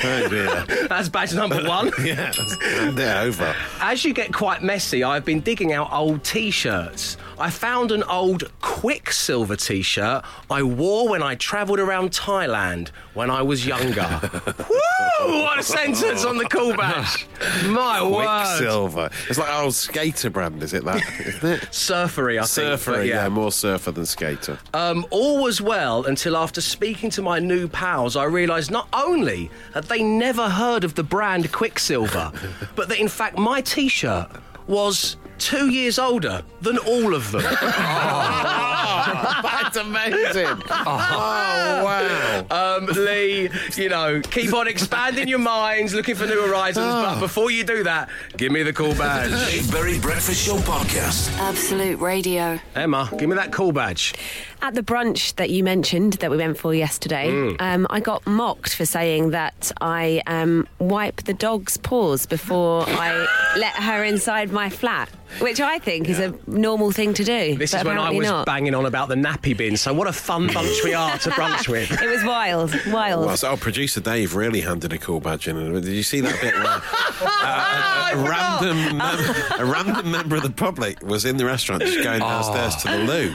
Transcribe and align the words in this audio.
Oh, 0.00 0.28
dear. 0.28 0.86
That's 0.86 1.08
badge 1.08 1.34
number 1.34 1.62
one. 1.64 1.90
yeah. 2.04 2.32
It 2.32 2.98
over. 2.98 3.54
As 3.80 4.04
you 4.04 4.14
get 4.14 4.32
quite 4.32 4.62
messy, 4.62 5.02
I've 5.02 5.24
been 5.24 5.40
digging 5.40 5.72
out 5.72 5.92
old 5.92 6.22
t 6.22 6.50
shirts. 6.50 7.16
I 7.40 7.50
found 7.50 7.92
an 7.92 8.02
old 8.04 8.50
Quiksilver 8.60 9.56
t 9.56 9.82
shirt 9.82 10.24
I 10.50 10.62
wore 10.62 11.08
when 11.08 11.22
I 11.22 11.36
travelled 11.36 11.78
around 11.78 12.10
Thailand 12.10 12.88
when 13.14 13.30
I 13.30 13.42
was 13.42 13.66
younger. 13.66 14.20
Woo! 14.70 15.42
What 15.42 15.58
a 15.58 15.62
sentence 15.62 16.24
on 16.24 16.38
the 16.38 16.44
call 16.44 16.76
badge. 16.76 17.26
My 17.66 18.02
word. 18.02 18.24
Quiksilver. 18.24 19.10
It's 19.28 19.38
like 19.38 19.48
an 19.48 19.64
old 19.64 19.74
skater 19.74 20.30
brand, 20.30 20.62
is 20.62 20.72
it 20.74 20.84
that? 20.84 21.02
Isn't 21.26 21.50
it? 21.50 21.68
Surfery, 21.74 22.38
I 22.38 22.42
think. 22.42 22.48
Surfer, 22.48 22.92
but 22.92 23.06
yeah. 23.06 23.28
more 23.28 23.52
surfer 23.52 23.90
than 23.90 24.06
skater. 24.06 24.58
Um, 24.74 25.06
all 25.10 25.42
was 25.42 25.60
well 25.60 26.04
until 26.06 26.36
after 26.36 26.60
speaking 26.60 27.10
to 27.10 27.22
my 27.22 27.38
new 27.38 27.68
pals, 27.68 28.16
I 28.16 28.24
realised 28.24 28.70
not 28.70 28.88
only 28.92 29.50
that 29.74 29.88
they 29.88 30.02
never 30.02 30.48
heard 30.48 30.84
of 30.84 30.94
the 30.94 31.04
brand 31.04 31.52
Quiksilver, 31.52 32.32
but 32.74 32.88
that 32.88 32.98
in 32.98 33.08
fact 33.08 33.38
my 33.38 33.60
t 33.60 33.88
shirt 33.88 34.28
was 34.66 35.16
two 35.38 35.70
years 35.70 35.98
older 35.98 36.42
than 36.60 36.78
all 36.78 37.14
of 37.14 37.30
them. 37.32 37.42
That's 39.42 39.76
amazing. 39.76 40.46
Oh, 40.70 41.84
wow. 41.84 42.46
Um, 42.50 42.86
Lee, 42.86 43.48
you 43.76 43.88
know, 43.88 44.20
keep 44.20 44.52
on 44.54 44.68
expanding 44.68 45.28
your 45.28 45.38
minds, 45.38 45.94
looking 45.94 46.14
for 46.14 46.26
new 46.26 46.46
horizons. 46.46 46.86
But 46.86 47.20
before 47.20 47.50
you 47.50 47.64
do 47.64 47.82
that, 47.84 48.08
give 48.36 48.52
me 48.52 48.62
the 48.62 48.72
cool 48.72 48.94
badge. 48.94 49.30
Dave 49.50 49.70
Berry 49.70 49.98
Breakfast 49.98 50.44
Show 50.46 50.56
podcast. 50.58 51.36
Absolute 51.38 51.98
Radio. 52.00 52.58
Emma, 52.74 53.08
give 53.18 53.28
me 53.28 53.36
that 53.36 53.52
cool 53.52 53.72
badge. 53.72 54.14
At 54.60 54.74
the 54.74 54.82
brunch 54.82 55.36
that 55.36 55.50
you 55.50 55.62
mentioned 55.62 56.14
that 56.14 56.30
we 56.32 56.36
went 56.36 56.58
for 56.58 56.74
yesterday, 56.74 57.28
Mm. 57.28 57.56
um, 57.60 57.86
I 57.90 58.00
got 58.00 58.26
mocked 58.26 58.74
for 58.74 58.84
saying 58.84 59.30
that 59.30 59.70
I 59.80 60.20
um, 60.26 60.66
wipe 60.80 61.22
the 61.24 61.34
dog's 61.34 61.76
paws 61.76 62.26
before 62.26 62.84
I 62.88 63.26
let 63.56 63.74
her 63.76 64.02
inside 64.02 64.50
my 64.50 64.68
flat, 64.68 65.08
which 65.40 65.60
I 65.60 65.78
think 65.78 66.08
is 66.08 66.18
a 66.18 66.34
normal 66.48 66.90
thing 66.90 67.14
to 67.14 67.22
do. 67.24 67.54
This 67.56 67.70
but 67.70 67.78
is 67.82 67.84
when 67.84 67.98
I 67.98 68.00
apparently 68.00 68.18
was 68.18 68.28
not. 68.30 68.46
banging 68.46 68.74
on 68.74 68.84
about 68.84 68.97
the 69.06 69.14
nappy 69.14 69.56
bin. 69.56 69.76
So 69.76 69.92
what 69.94 70.06
a 70.08 70.12
fun 70.12 70.46
bunch 70.52 70.82
we 70.84 70.94
are 70.94 71.18
to 71.18 71.30
brunch 71.30 71.68
with. 71.68 71.90
It 72.08 72.08
was 72.08 72.24
wild, 72.24 72.74
wild. 72.88 73.26
Well, 73.26 73.36
so, 73.36 73.50
oh, 73.50 73.56
producer 73.56 74.00
Dave 74.00 74.34
really 74.34 74.60
handed 74.60 74.92
a 74.92 74.98
cool 74.98 75.20
badge 75.20 75.48
in. 75.48 75.72
Did 75.72 75.86
you 75.86 76.02
see 76.02 76.20
that 76.20 76.40
bit 76.40 76.54
where 76.54 76.64
uh, 77.20 78.10
a, 78.12 78.18
a 78.18 78.28
random 78.28 78.96
mem- 78.96 79.34
a 79.58 79.64
random 79.64 80.10
member 80.10 80.36
of 80.36 80.42
the 80.42 80.50
public 80.50 81.02
was 81.02 81.24
in 81.24 81.36
the 81.36 81.44
restaurant 81.44 81.82
just 81.82 82.02
going 82.02 82.20
downstairs 82.20 82.76
to 82.76 82.88
the 82.88 82.98
loo, 82.98 83.34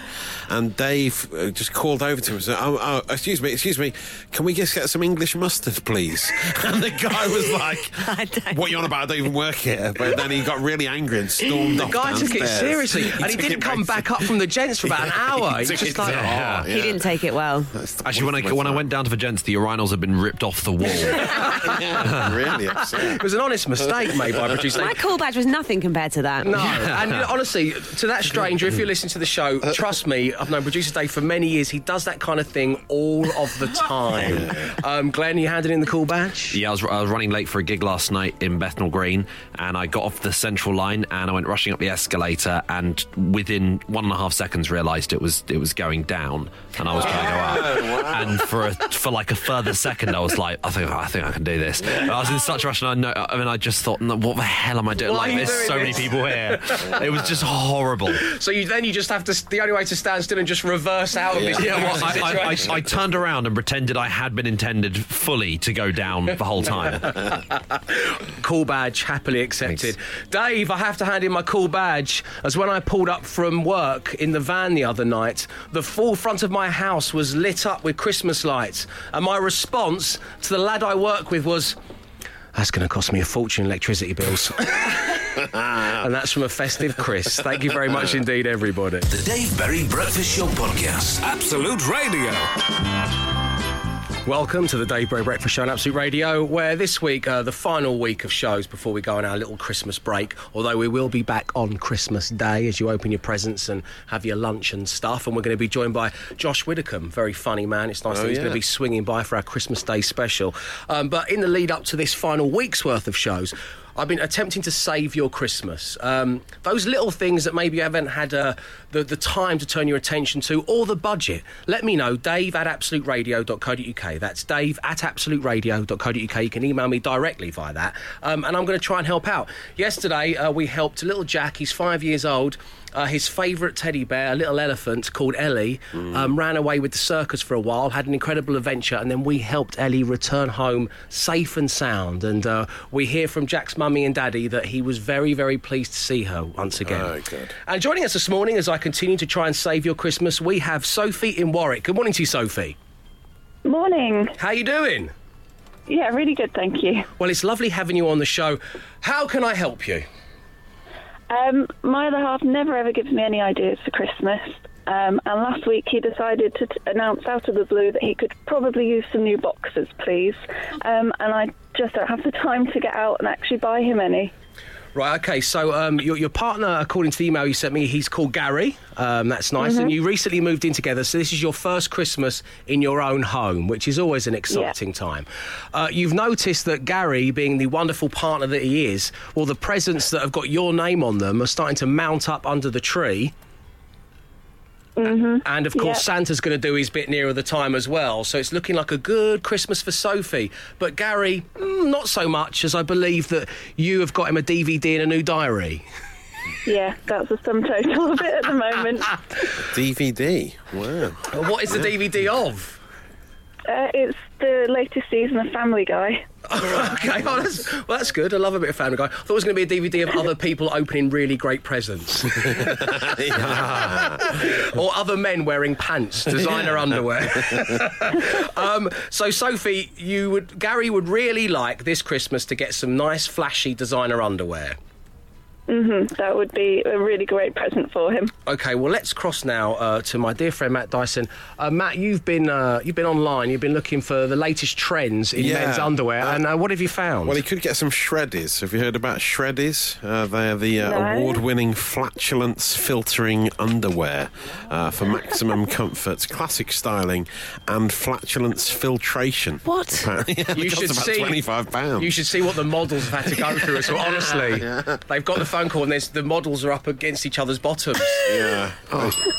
and 0.54 0.76
Dave 0.76 1.34
uh, 1.34 1.52
just 1.52 1.74
called 1.74 2.04
over 2.04 2.22
to 2.22 2.32
him 2.32 2.36
and 2.36 2.44
said, 2.44 2.58
oh, 2.60 2.78
oh, 2.80 3.02
excuse 3.12 3.42
me, 3.42 3.52
excuse 3.52 3.80
me, 3.80 3.94
can 4.32 4.46
we 4.46 4.54
just 4.54 4.76
get 4.76 4.90
some 4.90 5.04
English 5.04 5.36
mustard, 5.36 5.84
please?" 5.86 6.32
And 6.64 6.82
the 6.82 6.92
guy 6.92 7.28
was 7.28 7.52
like, 7.52 8.56
"What 8.58 8.72
you 8.72 8.78
on 8.78 8.86
about? 8.86 9.04
I 9.04 9.06
don't 9.08 9.18
even 9.18 9.34
work 9.34 9.56
here." 9.56 9.94
But 9.98 10.18
then 10.18 10.32
he 10.32 10.42
got 10.42 10.60
really 10.62 10.88
angry 10.88 11.20
and 11.20 11.30
stormed 11.30 11.80
The 11.80 11.86
off 11.86 11.92
The 11.92 11.98
guy 11.98 12.12
took 12.14 12.36
it 12.36 12.40
downstairs. 12.40 12.60
seriously, 12.60 13.12
and 13.22 13.26
he 13.26 13.32
took 13.32 13.42
didn't 13.42 13.62
come 13.62 13.84
very 13.84 14.02
back 14.02 14.12
up 14.12 14.24
from 14.24 14.38
the 14.38 14.48
gents 14.48 14.80
for 14.80 14.88
about 14.88 15.08
an 15.08 15.14
hour. 15.14 15.60
He 15.60 15.66
took 15.66 15.78
just 15.78 15.98
like, 15.98 16.14
to 16.14 16.20
oh. 16.20 16.24
heart, 16.24 16.68
He 16.68 16.82
didn't 16.82 17.02
take 17.02 17.24
it 17.24 17.34
well. 17.34 17.66
Actually, 18.06 18.26
when 18.26 18.36
I 18.36 18.54
when 18.54 18.68
I 18.68 18.72
went 18.72 18.90
down 18.90 19.04
to 19.04 19.10
the 19.10 19.18
gents, 19.18 19.42
the 19.42 19.56
urinals 19.56 19.90
had 19.90 20.00
been 20.00 20.20
ripped 20.20 20.44
off 20.44 20.64
the 20.64 20.72
wall. 20.72 20.88
yeah, 20.88 22.34
really 22.34 22.68
upset. 22.68 23.16
It 23.16 23.24
was 23.24 23.34
an 23.34 23.42
honest 23.42 23.68
mistake 23.68 24.16
made 24.16 24.36
by 24.36 24.48
producer. 24.48 24.82
My 24.82 24.94
call 24.94 25.18
badge 25.18 25.36
was 25.36 25.46
nothing 25.46 25.82
compared 25.82 26.12
to 26.14 26.22
that. 26.22 26.46
No, 26.46 26.60
and 26.60 27.14
honestly, 27.14 27.74
to 27.74 28.08
that 28.08 28.24
stranger, 28.24 28.68
if 28.68 28.78
you 28.78 28.86
listen 28.86 29.10
to 29.10 29.20
the 29.20 29.26
show, 29.26 29.60
trust 29.74 30.08
me, 30.08 30.34
I've 30.44 30.50
known 30.50 30.64
producer 30.64 30.94
Dave 30.94 31.10
for 31.10 31.22
many 31.22 31.48
years. 31.48 31.70
He 31.70 31.80
does 31.80 32.04
that 32.04 32.20
kind 32.20 32.38
of 32.38 32.46
thing 32.46 32.84
all 32.90 33.26
of 33.38 33.58
the 33.60 33.68
time. 33.74 34.52
Um, 34.84 35.10
Glenn, 35.10 35.38
you 35.38 35.48
handed 35.48 35.72
in 35.72 35.80
the 35.80 35.86
cool 35.86 36.06
badge. 36.06 36.54
Yeah, 36.54 36.68
I 36.68 36.72
was, 36.72 36.84
I 36.84 37.02
was 37.02 37.10
running 37.10 37.30
late 37.30 37.48
for 37.48 37.60
a 37.60 37.64
gig 37.64 37.82
last 37.82 38.12
night 38.12 38.36
in 38.42 38.60
Bethnal 38.60 38.90
Green, 38.90 39.26
and 39.56 39.78
I 39.78 39.86
got 39.86 40.04
off 40.04 40.20
the 40.20 40.34
central 40.34 40.76
line 40.76 41.06
and 41.12 41.30
I 41.30 41.34
went 41.34 41.48
rushing 41.48 41.72
up 41.72 41.80
the 41.80 41.88
escalator, 41.88 42.62
and 42.68 43.06
within 43.32 43.80
one 43.88 44.04
and 44.04 44.12
a 44.12 44.18
half 44.18 44.34
seconds 44.34 44.70
realised 44.70 45.14
it 45.14 45.22
was 45.22 45.46
it 45.48 45.58
was 45.60 45.72
going 45.74 46.04
down, 46.04 46.50
and 46.78 46.90
I 46.90 46.94
was 46.94 47.06
trying 47.06 47.26
to 47.26 47.82
go 47.82 47.94
up. 47.94 48.04
And 48.24 48.40
for 48.40 48.68
a, 48.68 48.74
for 48.74 49.12
like 49.12 49.32
a 49.32 49.36
further 49.36 49.74
second, 49.74 50.16
I 50.16 50.20
was 50.20 50.38
like, 50.38 50.60
I 50.64 50.70
think 50.70 50.90
I 50.92 51.08
think 51.08 51.26
I 51.26 51.32
can 51.32 51.44
do 51.44 51.58
this. 51.58 51.82
And 51.82 52.12
I 52.12 52.20
was 52.20 52.30
in 52.30 52.40
such 52.40 52.64
a 52.64 52.68
rush, 52.68 52.82
and 52.82 52.90
I 52.90 52.94
know, 52.96 53.14
I 53.16 53.38
mean, 53.38 53.48
I 53.48 53.58
just 53.58 53.84
thought, 53.84 54.02
no, 54.02 54.16
what 54.18 54.36
the 54.36 54.44
hell 54.44 54.78
am 54.78 54.88
I 54.90 54.94
doing? 54.94 55.12
Why 55.14 55.28
like, 55.28 55.36
there's 55.38 55.50
doing 55.50 55.68
so 55.68 55.78
many 55.78 55.94
people 55.94 56.26
here. 56.26 56.60
It 57.02 57.12
was 57.12 57.28
just 57.28 57.44
horrible. 57.46 58.14
So 58.40 58.52
you 58.52 58.66
then 58.66 58.84
you 58.84 58.92
just 58.94 59.10
have 59.10 59.24
to. 59.26 59.50
The 59.50 59.62
only 59.62 59.74
way 59.74 59.86
to 59.86 59.96
stand 59.96 60.23
still 60.24 60.40
and 60.40 60.48
just 60.48 60.64
reverse 60.64 61.16
out 61.16 61.36
of 61.36 61.42
this 61.42 61.60
Yeah, 61.60 61.76
well, 61.76 62.04
I, 62.04 62.20
I, 62.20 62.74
I. 62.74 62.76
I 62.78 62.82
turned 62.82 63.16
around 63.16 63.46
and 63.46 63.56
pretended 63.56 63.98
I 63.98 64.08
had 64.08 64.36
been 64.36 64.48
intended 64.48 64.98
fully 64.98 65.58
to 65.60 65.74
go 65.74 65.92
down 65.92 66.26
the 66.26 66.44
whole 66.44 66.64
time. 66.64 67.00
cool 68.42 68.66
badge 68.66 69.04
happily 69.04 69.42
accepted. 69.42 69.98
Dave, 70.32 70.72
I 70.72 70.78
have 70.78 70.98
to 70.98 71.06
hand 71.06 71.24
in 71.24 71.32
my 71.32 71.42
cool 71.42 71.68
badge 71.68 72.24
as 72.44 72.58
when 72.58 72.70
I 72.70 72.80
pulled 72.80 73.10
up 73.10 73.26
from 73.26 73.64
work 73.64 74.14
in 74.16 74.32
the 74.32 74.40
van 74.40 74.74
the 74.74 74.84
other 74.84 75.06
night, 75.06 75.48
the 75.72 75.84
full 75.84 76.16
front 76.16 76.44
of 76.44 76.52
my 76.52 76.70
house 76.70 77.14
was 77.14 77.36
lit 77.36 77.66
up 77.66 77.84
with 77.84 77.98
Christmas 77.98 78.44
lights, 78.44 78.88
and 79.14 79.24
my 79.26 79.38
response 79.38 80.20
to 80.44 80.50
the 80.50 80.58
lad 80.58 80.84
I 80.84 80.96
work 80.96 81.32
with 81.32 81.46
was. 81.46 81.76
That's 82.56 82.72
going 82.72 82.84
to 82.84 82.90
cost 82.90 83.12
me 83.12 83.20
a 83.20 83.26
fortune, 83.26 83.66
in 83.66 83.72
electricity 83.72 84.14
bills. 84.14 84.52
and 85.54 86.14
that's 86.14 86.32
from 86.32 86.44
a 86.44 86.50
festive 86.50 86.96
Chris. 86.98 87.40
Thank 87.40 87.64
you 87.64 87.72
very 87.72 87.90
much 87.90 88.16
indeed, 88.16 88.48
everybody. 88.48 89.00
The 89.00 89.24
Dave 89.26 89.58
Berry 89.58 89.88
Breakfast 89.88 90.38
Show 90.38 90.48
podcast. 90.48 91.22
Absolute 91.22 91.88
Radio. 91.88 93.43
Welcome 94.26 94.68
to 94.68 94.78
the 94.78 94.86
Dave 94.86 95.10
Berry 95.10 95.22
Breakfast 95.22 95.54
Show 95.54 95.64
on 95.64 95.70
Absolute 95.70 95.96
Radio, 95.98 96.46
where 96.46 96.78
this 96.78 97.02
week, 97.02 97.28
uh, 97.28 97.44
the 97.44 97.52
final 97.52 98.00
week 98.00 98.24
of 98.24 98.32
shows 98.32 98.66
before 98.66 98.94
we 98.94 99.02
go 99.02 99.18
on 99.18 99.26
our 99.26 99.38
little 99.38 99.58
Christmas 99.58 100.00
break, 100.00 100.36
although 100.54 100.78
we 100.78 100.88
will 100.88 101.10
be 101.10 101.24
back 101.24 101.52
on 101.56 101.76
Christmas 101.76 102.30
Day 102.30 102.66
as 102.70 102.80
you 102.80 102.90
open 102.90 103.12
your 103.12 103.20
presents 103.20 103.68
and 103.68 103.84
have 104.08 104.26
your 104.26 104.38
lunch 104.38 104.72
and 104.72 104.88
stuff. 104.88 105.28
And 105.28 105.36
we're 105.36 105.42
going 105.42 105.54
to 105.54 105.60
be 105.60 105.68
joined 105.68 105.94
by 105.94 106.14
Josh 106.38 106.66
Widdicombe, 106.66 107.10
very 107.12 107.34
funny 107.34 107.66
man. 107.66 107.90
It's 107.90 108.06
nice 108.06 108.20
Oh, 108.20 108.22
that 108.22 108.30
he's 108.30 108.38
going 108.38 108.50
to 108.50 108.54
be 108.54 108.62
swinging 108.62 109.04
by 109.04 109.24
for 109.24 109.36
our 109.36 109.44
Christmas 109.44 109.84
Day 109.84 110.00
special. 110.00 110.56
Um, 110.88 111.10
but 111.10 111.30
in 111.30 111.42
the 111.42 111.50
lead 111.50 111.70
up 111.70 111.84
to 111.86 111.98
this 111.98 112.14
final 112.14 112.50
week's 112.50 112.86
worth 112.86 113.10
of 113.10 113.18
shows, 113.18 113.54
I've 113.96 114.08
been 114.08 114.20
attempting 114.20 114.62
to 114.64 114.72
save 114.72 115.16
your 115.16 115.30
Christmas. 115.30 115.98
Um, 116.02 116.42
those 116.64 116.88
little 116.88 117.12
things 117.12 117.44
that 117.44 117.54
maybe 117.54 117.78
you 117.78 117.84
haven't 117.84 118.08
had 118.08 118.34
uh, 118.34 118.56
the, 118.92 119.04
the 119.04 119.16
time 119.16 119.60
to 119.60 119.66
turn 119.66 119.88
your 119.88 119.98
attention 119.98 120.42
to 120.42 120.64
or 120.64 120.86
the 120.86 120.96
budget. 120.96 121.44
Let 121.68 121.84
me 121.84 121.96
know, 121.96 122.18
dave 122.18 122.56
at 122.56 122.66
absoluteradio.co.uk. 122.66 124.20
That's 124.20 124.44
dave 124.44 124.80
at 124.84 125.00
absoluteradio.co.uk. 125.00 126.44
You 126.44 126.50
can 126.50 126.64
email 126.64 126.88
me 126.88 127.00
directly 127.00 127.52
via 127.52 127.74
that. 127.74 127.96
Um, 128.24 128.44
and 128.44 128.58
I'm 128.58 128.66
going 128.66 128.80
to 128.80 128.84
try 128.84 128.98
and 128.98 129.06
help 129.06 129.28
out. 129.28 129.48
Yesterday, 129.76 130.36
uh, 130.36 130.52
we 130.52 130.66
helped 130.66 131.04
little 131.04 131.24
Jack, 131.24 131.58
he's 131.58 131.72
five 131.72 132.04
years 132.04 132.26
old. 132.26 132.58
Uh, 132.94 133.06
his 133.06 133.28
favourite 133.28 133.76
teddy 133.76 134.04
bear, 134.04 134.34
a 134.34 134.36
little 134.36 134.60
elephant 134.60 135.12
called 135.14 135.36
Ellie, 135.38 135.80
um, 135.94 136.38
ran 136.38 136.56
away 136.56 136.80
with 136.80 136.92
the 136.92 136.98
circus 136.98 137.42
for 137.42 137.56
a 137.56 137.60
while, 137.60 137.90
had 137.90 138.06
an 138.08 138.14
incredible 138.14 138.56
adventure, 138.56 138.96
and 138.96 139.10
then 139.10 139.24
we 139.24 139.40
helped 139.40 139.80
Ellie 139.80 140.04
return 140.04 140.50
home 140.50 140.90
safe 141.10 141.58
and 141.58 141.70
sound. 141.70 142.24
And 142.24 142.46
uh, 142.46 142.68
we 142.92 143.06
hear 143.06 143.28
from 143.28 143.48
Jack's 143.48 143.78
mummy 143.78 144.06
and 144.06 144.14
daddy 144.14 144.48
that 144.48 144.66
he 144.66 144.82
was 144.82 145.00
very, 145.00 145.34
very 145.34 145.58
pleased 145.58 145.94
to 145.94 145.98
see 145.98 146.24
her 146.24 146.46
once 146.46 146.80
again. 146.82 147.02
Oh, 147.02 147.22
good. 147.22 147.54
And 147.68 147.82
joining 147.82 148.06
us 148.06 148.14
this 148.14 148.30
morning 148.30 148.58
as 148.58 148.70
I 148.70 148.78
continue 148.78 149.18
to 149.18 149.26
try 149.26 149.48
and 149.48 149.56
save 149.56 149.86
your 149.86 149.96
Christmas, 149.96 150.40
we 150.40 150.60
have 150.60 150.86
Sophie 150.86 151.30
in 151.30 151.52
Warwick. 151.52 151.84
Good 151.84 151.96
morning 151.96 152.14
to 152.14 152.22
you, 152.22 152.28
Sophie. 152.28 152.78
Morning. 153.64 154.28
How 154.38 154.50
are 154.50 154.54
you 154.54 154.64
doing? 154.64 155.10
Yeah, 155.88 156.10
really 156.10 156.36
good, 156.36 156.54
thank 156.54 156.82
you. 156.84 157.04
Well, 157.20 157.30
it's 157.30 157.44
lovely 157.44 157.70
having 157.70 157.96
you 157.96 158.08
on 158.10 158.20
the 158.20 158.26
show. 158.26 158.60
How 159.02 159.28
can 159.28 159.44
I 159.44 159.54
help 159.54 159.88
you? 159.88 160.04
Um, 161.34 161.68
my 161.82 162.08
other 162.08 162.20
half 162.20 162.44
never 162.44 162.78
ever 162.78 162.92
gives 162.92 163.12
me 163.12 163.24
any 163.24 163.42
ideas 163.42 163.80
for 163.84 163.92
Christmas. 163.92 164.40
Um, 164.86 165.20
and 165.26 165.42
last 165.42 165.66
week 165.66 165.86
he 165.88 166.00
decided 166.00 166.54
to 166.56 166.68
t- 166.68 166.76
announce 166.86 167.26
out 167.26 167.48
of 167.48 167.56
the 167.56 167.66
blue 167.66 167.92
that 167.92 168.04
he 168.04 168.16
could 168.16 168.34
probably 168.46 168.88
use 168.88 169.06
some 169.12 169.24
new 169.24 169.38
boxes, 169.38 169.88
please. 170.00 170.36
Um, 170.84 171.14
and 171.20 171.34
I 171.34 171.48
just 171.76 171.96
don't 171.96 172.08
have 172.08 172.24
the 172.24 172.32
time 172.32 172.68
to 172.68 172.80
get 172.80 172.94
out 172.94 173.18
and 173.20 173.28
actually 173.28 173.58
buy 173.58 173.82
him 173.82 174.00
any. 174.00 174.32
Right, 174.96 175.16
okay, 175.16 175.42
so 175.42 175.74
um, 175.74 176.00
your, 176.00 176.18
your 176.18 176.30
partner, 176.30 176.78
according 176.80 177.12
to 177.14 177.18
the 177.18 177.26
email 177.26 177.48
you 177.48 177.56
sent 177.56 177.74
me, 177.74 177.88
he's 177.88 178.08
called 178.08 178.32
Gary. 178.32 178.78
Um, 178.96 179.28
that's 179.28 179.52
nice. 179.52 179.78
And 179.78 179.92
you 179.92 180.04
recently 180.04 180.40
moved 180.40 180.66
in 180.66 180.74
together, 180.74 181.04
so 181.04 181.18
this 181.18 181.34
is 181.34 181.42
your 181.42 181.52
first 181.54 181.90
Christmas 181.90 182.44
in 182.68 182.84
your 182.84 183.02
own 183.02 183.24
home, 183.24 183.68
which 183.68 183.88
is 183.88 183.98
always 183.98 184.28
an 184.28 184.36
exciting 184.36 184.94
time. 184.94 185.26
Uh, 185.74 185.88
you've 185.92 186.14
noticed 186.14 186.66
that 186.66 186.86
Gary, 186.86 187.32
being 187.32 187.58
the 187.58 187.66
wonderful 187.66 188.08
partner 188.08 188.46
that 188.46 188.62
he 188.62 188.86
is, 188.86 189.12
well, 189.34 189.48
the 189.48 189.56
presents 189.56 190.12
that 190.12 190.22
have 190.22 190.32
got 190.32 190.50
your 190.50 190.74
name 190.74 191.04
on 191.04 191.18
them 191.18 191.42
are 191.42 191.48
starting 191.48 191.76
to 191.78 191.88
mount 191.88 192.30
up 192.30 192.46
under 192.46 192.70
the 192.70 192.82
tree. 192.82 193.34
And 194.96 195.66
of 195.66 195.74
course, 195.74 195.98
Yep. 195.98 196.04
Santa's 196.04 196.40
going 196.42 196.60
to 196.60 196.68
do 196.68 196.76
his 196.76 196.90
bit 196.90 197.10
nearer 197.10 197.34
the 197.34 197.44
time 197.44 197.74
as 197.76 197.88
well. 197.88 198.24
So 198.24 198.38
it's 198.38 198.54
looking 198.54 198.76
like 198.76 198.92
a 198.92 198.98
good 198.98 199.44
Christmas 199.44 199.82
for 199.82 199.92
Sophie. 199.92 200.52
But 200.80 200.96
Gary, 200.96 201.44
mm, 201.56 201.90
not 201.90 202.08
so 202.10 202.28
much, 202.30 202.64
as 202.64 202.76
I 202.76 202.84
believe 202.84 203.30
that 203.30 203.50
you 203.76 204.00
have 204.02 204.14
got 204.14 204.30
him 204.30 204.38
a 204.38 204.42
DVD 204.44 204.96
and 205.02 205.04
a 205.04 205.16
new 205.16 205.24
diary. 205.24 205.84
Yeah, 206.68 206.96
that's 207.08 207.30
the 207.30 207.40
sum 207.44 207.64
total 207.64 208.12
of 208.12 208.22
it 208.22 208.34
at 208.34 208.44
the 208.44 208.54
moment. 208.54 209.00
DVD. 209.74 210.54
Wow. 210.74 211.12
Well, 211.34 211.52
what 211.52 211.64
is 211.64 211.72
the 211.72 211.80
DVD 211.80 212.28
of? 212.28 212.80
Uh, 213.68 213.88
it's 213.94 214.18
the 214.40 214.66
latest 214.70 215.10
season 215.10 215.38
of 215.38 215.52
Family 215.54 215.86
Guy. 215.86 216.26
okay, 216.94 217.24
well 217.24 217.42
that's, 217.42 217.72
well, 217.88 217.98
that's 217.98 218.12
good. 218.12 218.34
I 218.34 218.38
love 218.38 218.56
a 218.56 218.60
bit 218.60 218.70
of 218.70 218.76
Family 218.76 218.98
Guy. 218.98 219.06
I 219.06 219.08
thought 219.08 219.30
it 219.30 219.34
was 219.34 219.44
going 219.44 219.56
to 219.56 219.66
be 219.66 219.76
a 219.76 219.82
DVD 219.82 220.08
of 220.08 220.18
other 220.18 220.36
people 220.36 220.70
opening 220.74 221.10
really 221.10 221.38
great 221.38 221.64
presents. 221.64 222.24
or 224.76 224.92
other 224.96 225.18
men 225.18 225.46
wearing 225.46 225.76
pants, 225.76 226.24
designer 226.24 226.78
underwear. 226.78 227.30
um, 228.58 228.90
so, 229.10 229.32
Sophie, 229.32 229.92
you 229.98 230.30
would 230.32 230.60
Gary 230.60 230.90
would 230.90 231.08
really 231.08 231.48
like 231.48 231.84
this 231.84 232.02
Christmas 232.02 232.46
to 232.46 232.56
get 232.56 232.74
some 232.74 232.96
nice, 232.96 233.28
flashy 233.28 233.74
designer 233.74 234.22
underwear. 234.22 234.76
Hmm 235.68 236.04
that 236.18 236.36
would 236.36 236.52
be 236.52 236.82
a 236.86 237.00
really 237.00 237.26
great 237.26 237.56
present 237.56 237.92
for 237.92 238.12
him. 238.12 238.30
Okay, 238.48 238.76
well, 238.76 238.92
let's 238.92 239.14
cross 239.14 239.46
now 239.46 239.74
uh, 239.76 240.02
to 240.02 240.18
my 240.18 240.34
dear 240.34 240.52
friend 240.52 240.74
Matt 240.74 240.90
Dyson. 240.90 241.28
Uh, 241.58 241.70
Matt, 241.72 241.98
you've 241.98 242.26
been 242.26 242.50
uh, 242.50 242.82
you've 242.84 242.96
been 242.96 243.06
online. 243.06 243.50
You've 243.50 243.62
been 243.62 243.74
looking 243.74 244.02
for 244.02 244.28
the 244.28 244.36
latest 244.36 244.78
trends 244.78 245.34
in 245.34 245.46
Yeah. 245.46 245.54
men's 245.66 245.78
underwear, 245.80 246.22
Uh, 246.24 246.36
and 246.36 246.46
uh, 246.46 246.56
what 246.58 246.72
have 246.72 246.82
you 246.82 246.90
found? 246.90 247.28
Well, 247.28 247.38
he 247.38 247.44
could 247.44 247.62
get 247.62 247.78
some 247.78 247.90
shreddies. 247.90 248.60
Have 248.62 248.74
you 248.74 248.80
heard 248.80 248.96
about 248.98 249.20
shreddies? 249.20 249.98
Uh, 250.04 250.26
they're 250.28 250.56
the 250.58 250.82
uh, 250.82 250.90
No. 250.90 250.98
award-winning 251.18 251.74
flatulence 251.74 252.76
filtering 252.76 253.50
underwear 253.58 254.30
uh, 254.70 254.92
for 254.92 255.06
maximum 255.06 255.66
comfort, 255.80 256.28
classic 256.30 256.72
styling, 256.74 257.28
and 257.68 257.92
flatulence 257.94 258.70
filtration. 258.70 259.60
What? 259.64 260.06
Yeah, 260.28 260.56
you 260.56 260.70
should 260.70 260.92
about 260.92 261.06
see 261.06 261.18
twenty-five 261.20 261.72
pounds. 261.72 262.04
You 262.04 262.12
should 262.12 262.26
see 262.26 262.42
what 262.42 262.56
the 262.56 262.64
models 262.64 263.08
have 263.10 263.24
had 263.26 263.34
to 263.34 263.40
go 263.40 263.58
through. 263.60 263.82
So 263.84 263.98
honestly, 263.98 264.60
they've 265.08 265.24
got 265.26 265.40
the 265.40 265.46
phone 265.54 265.70
call, 265.70 265.84
and 265.84 265.92
there's, 265.92 266.08
the 266.08 266.24
models 266.24 266.66
are 266.66 266.72
up 266.72 266.88
against 266.88 267.26
each 267.28 267.38
other's 267.38 267.60
bottoms. 267.60 268.02
Yeah. 268.32 268.72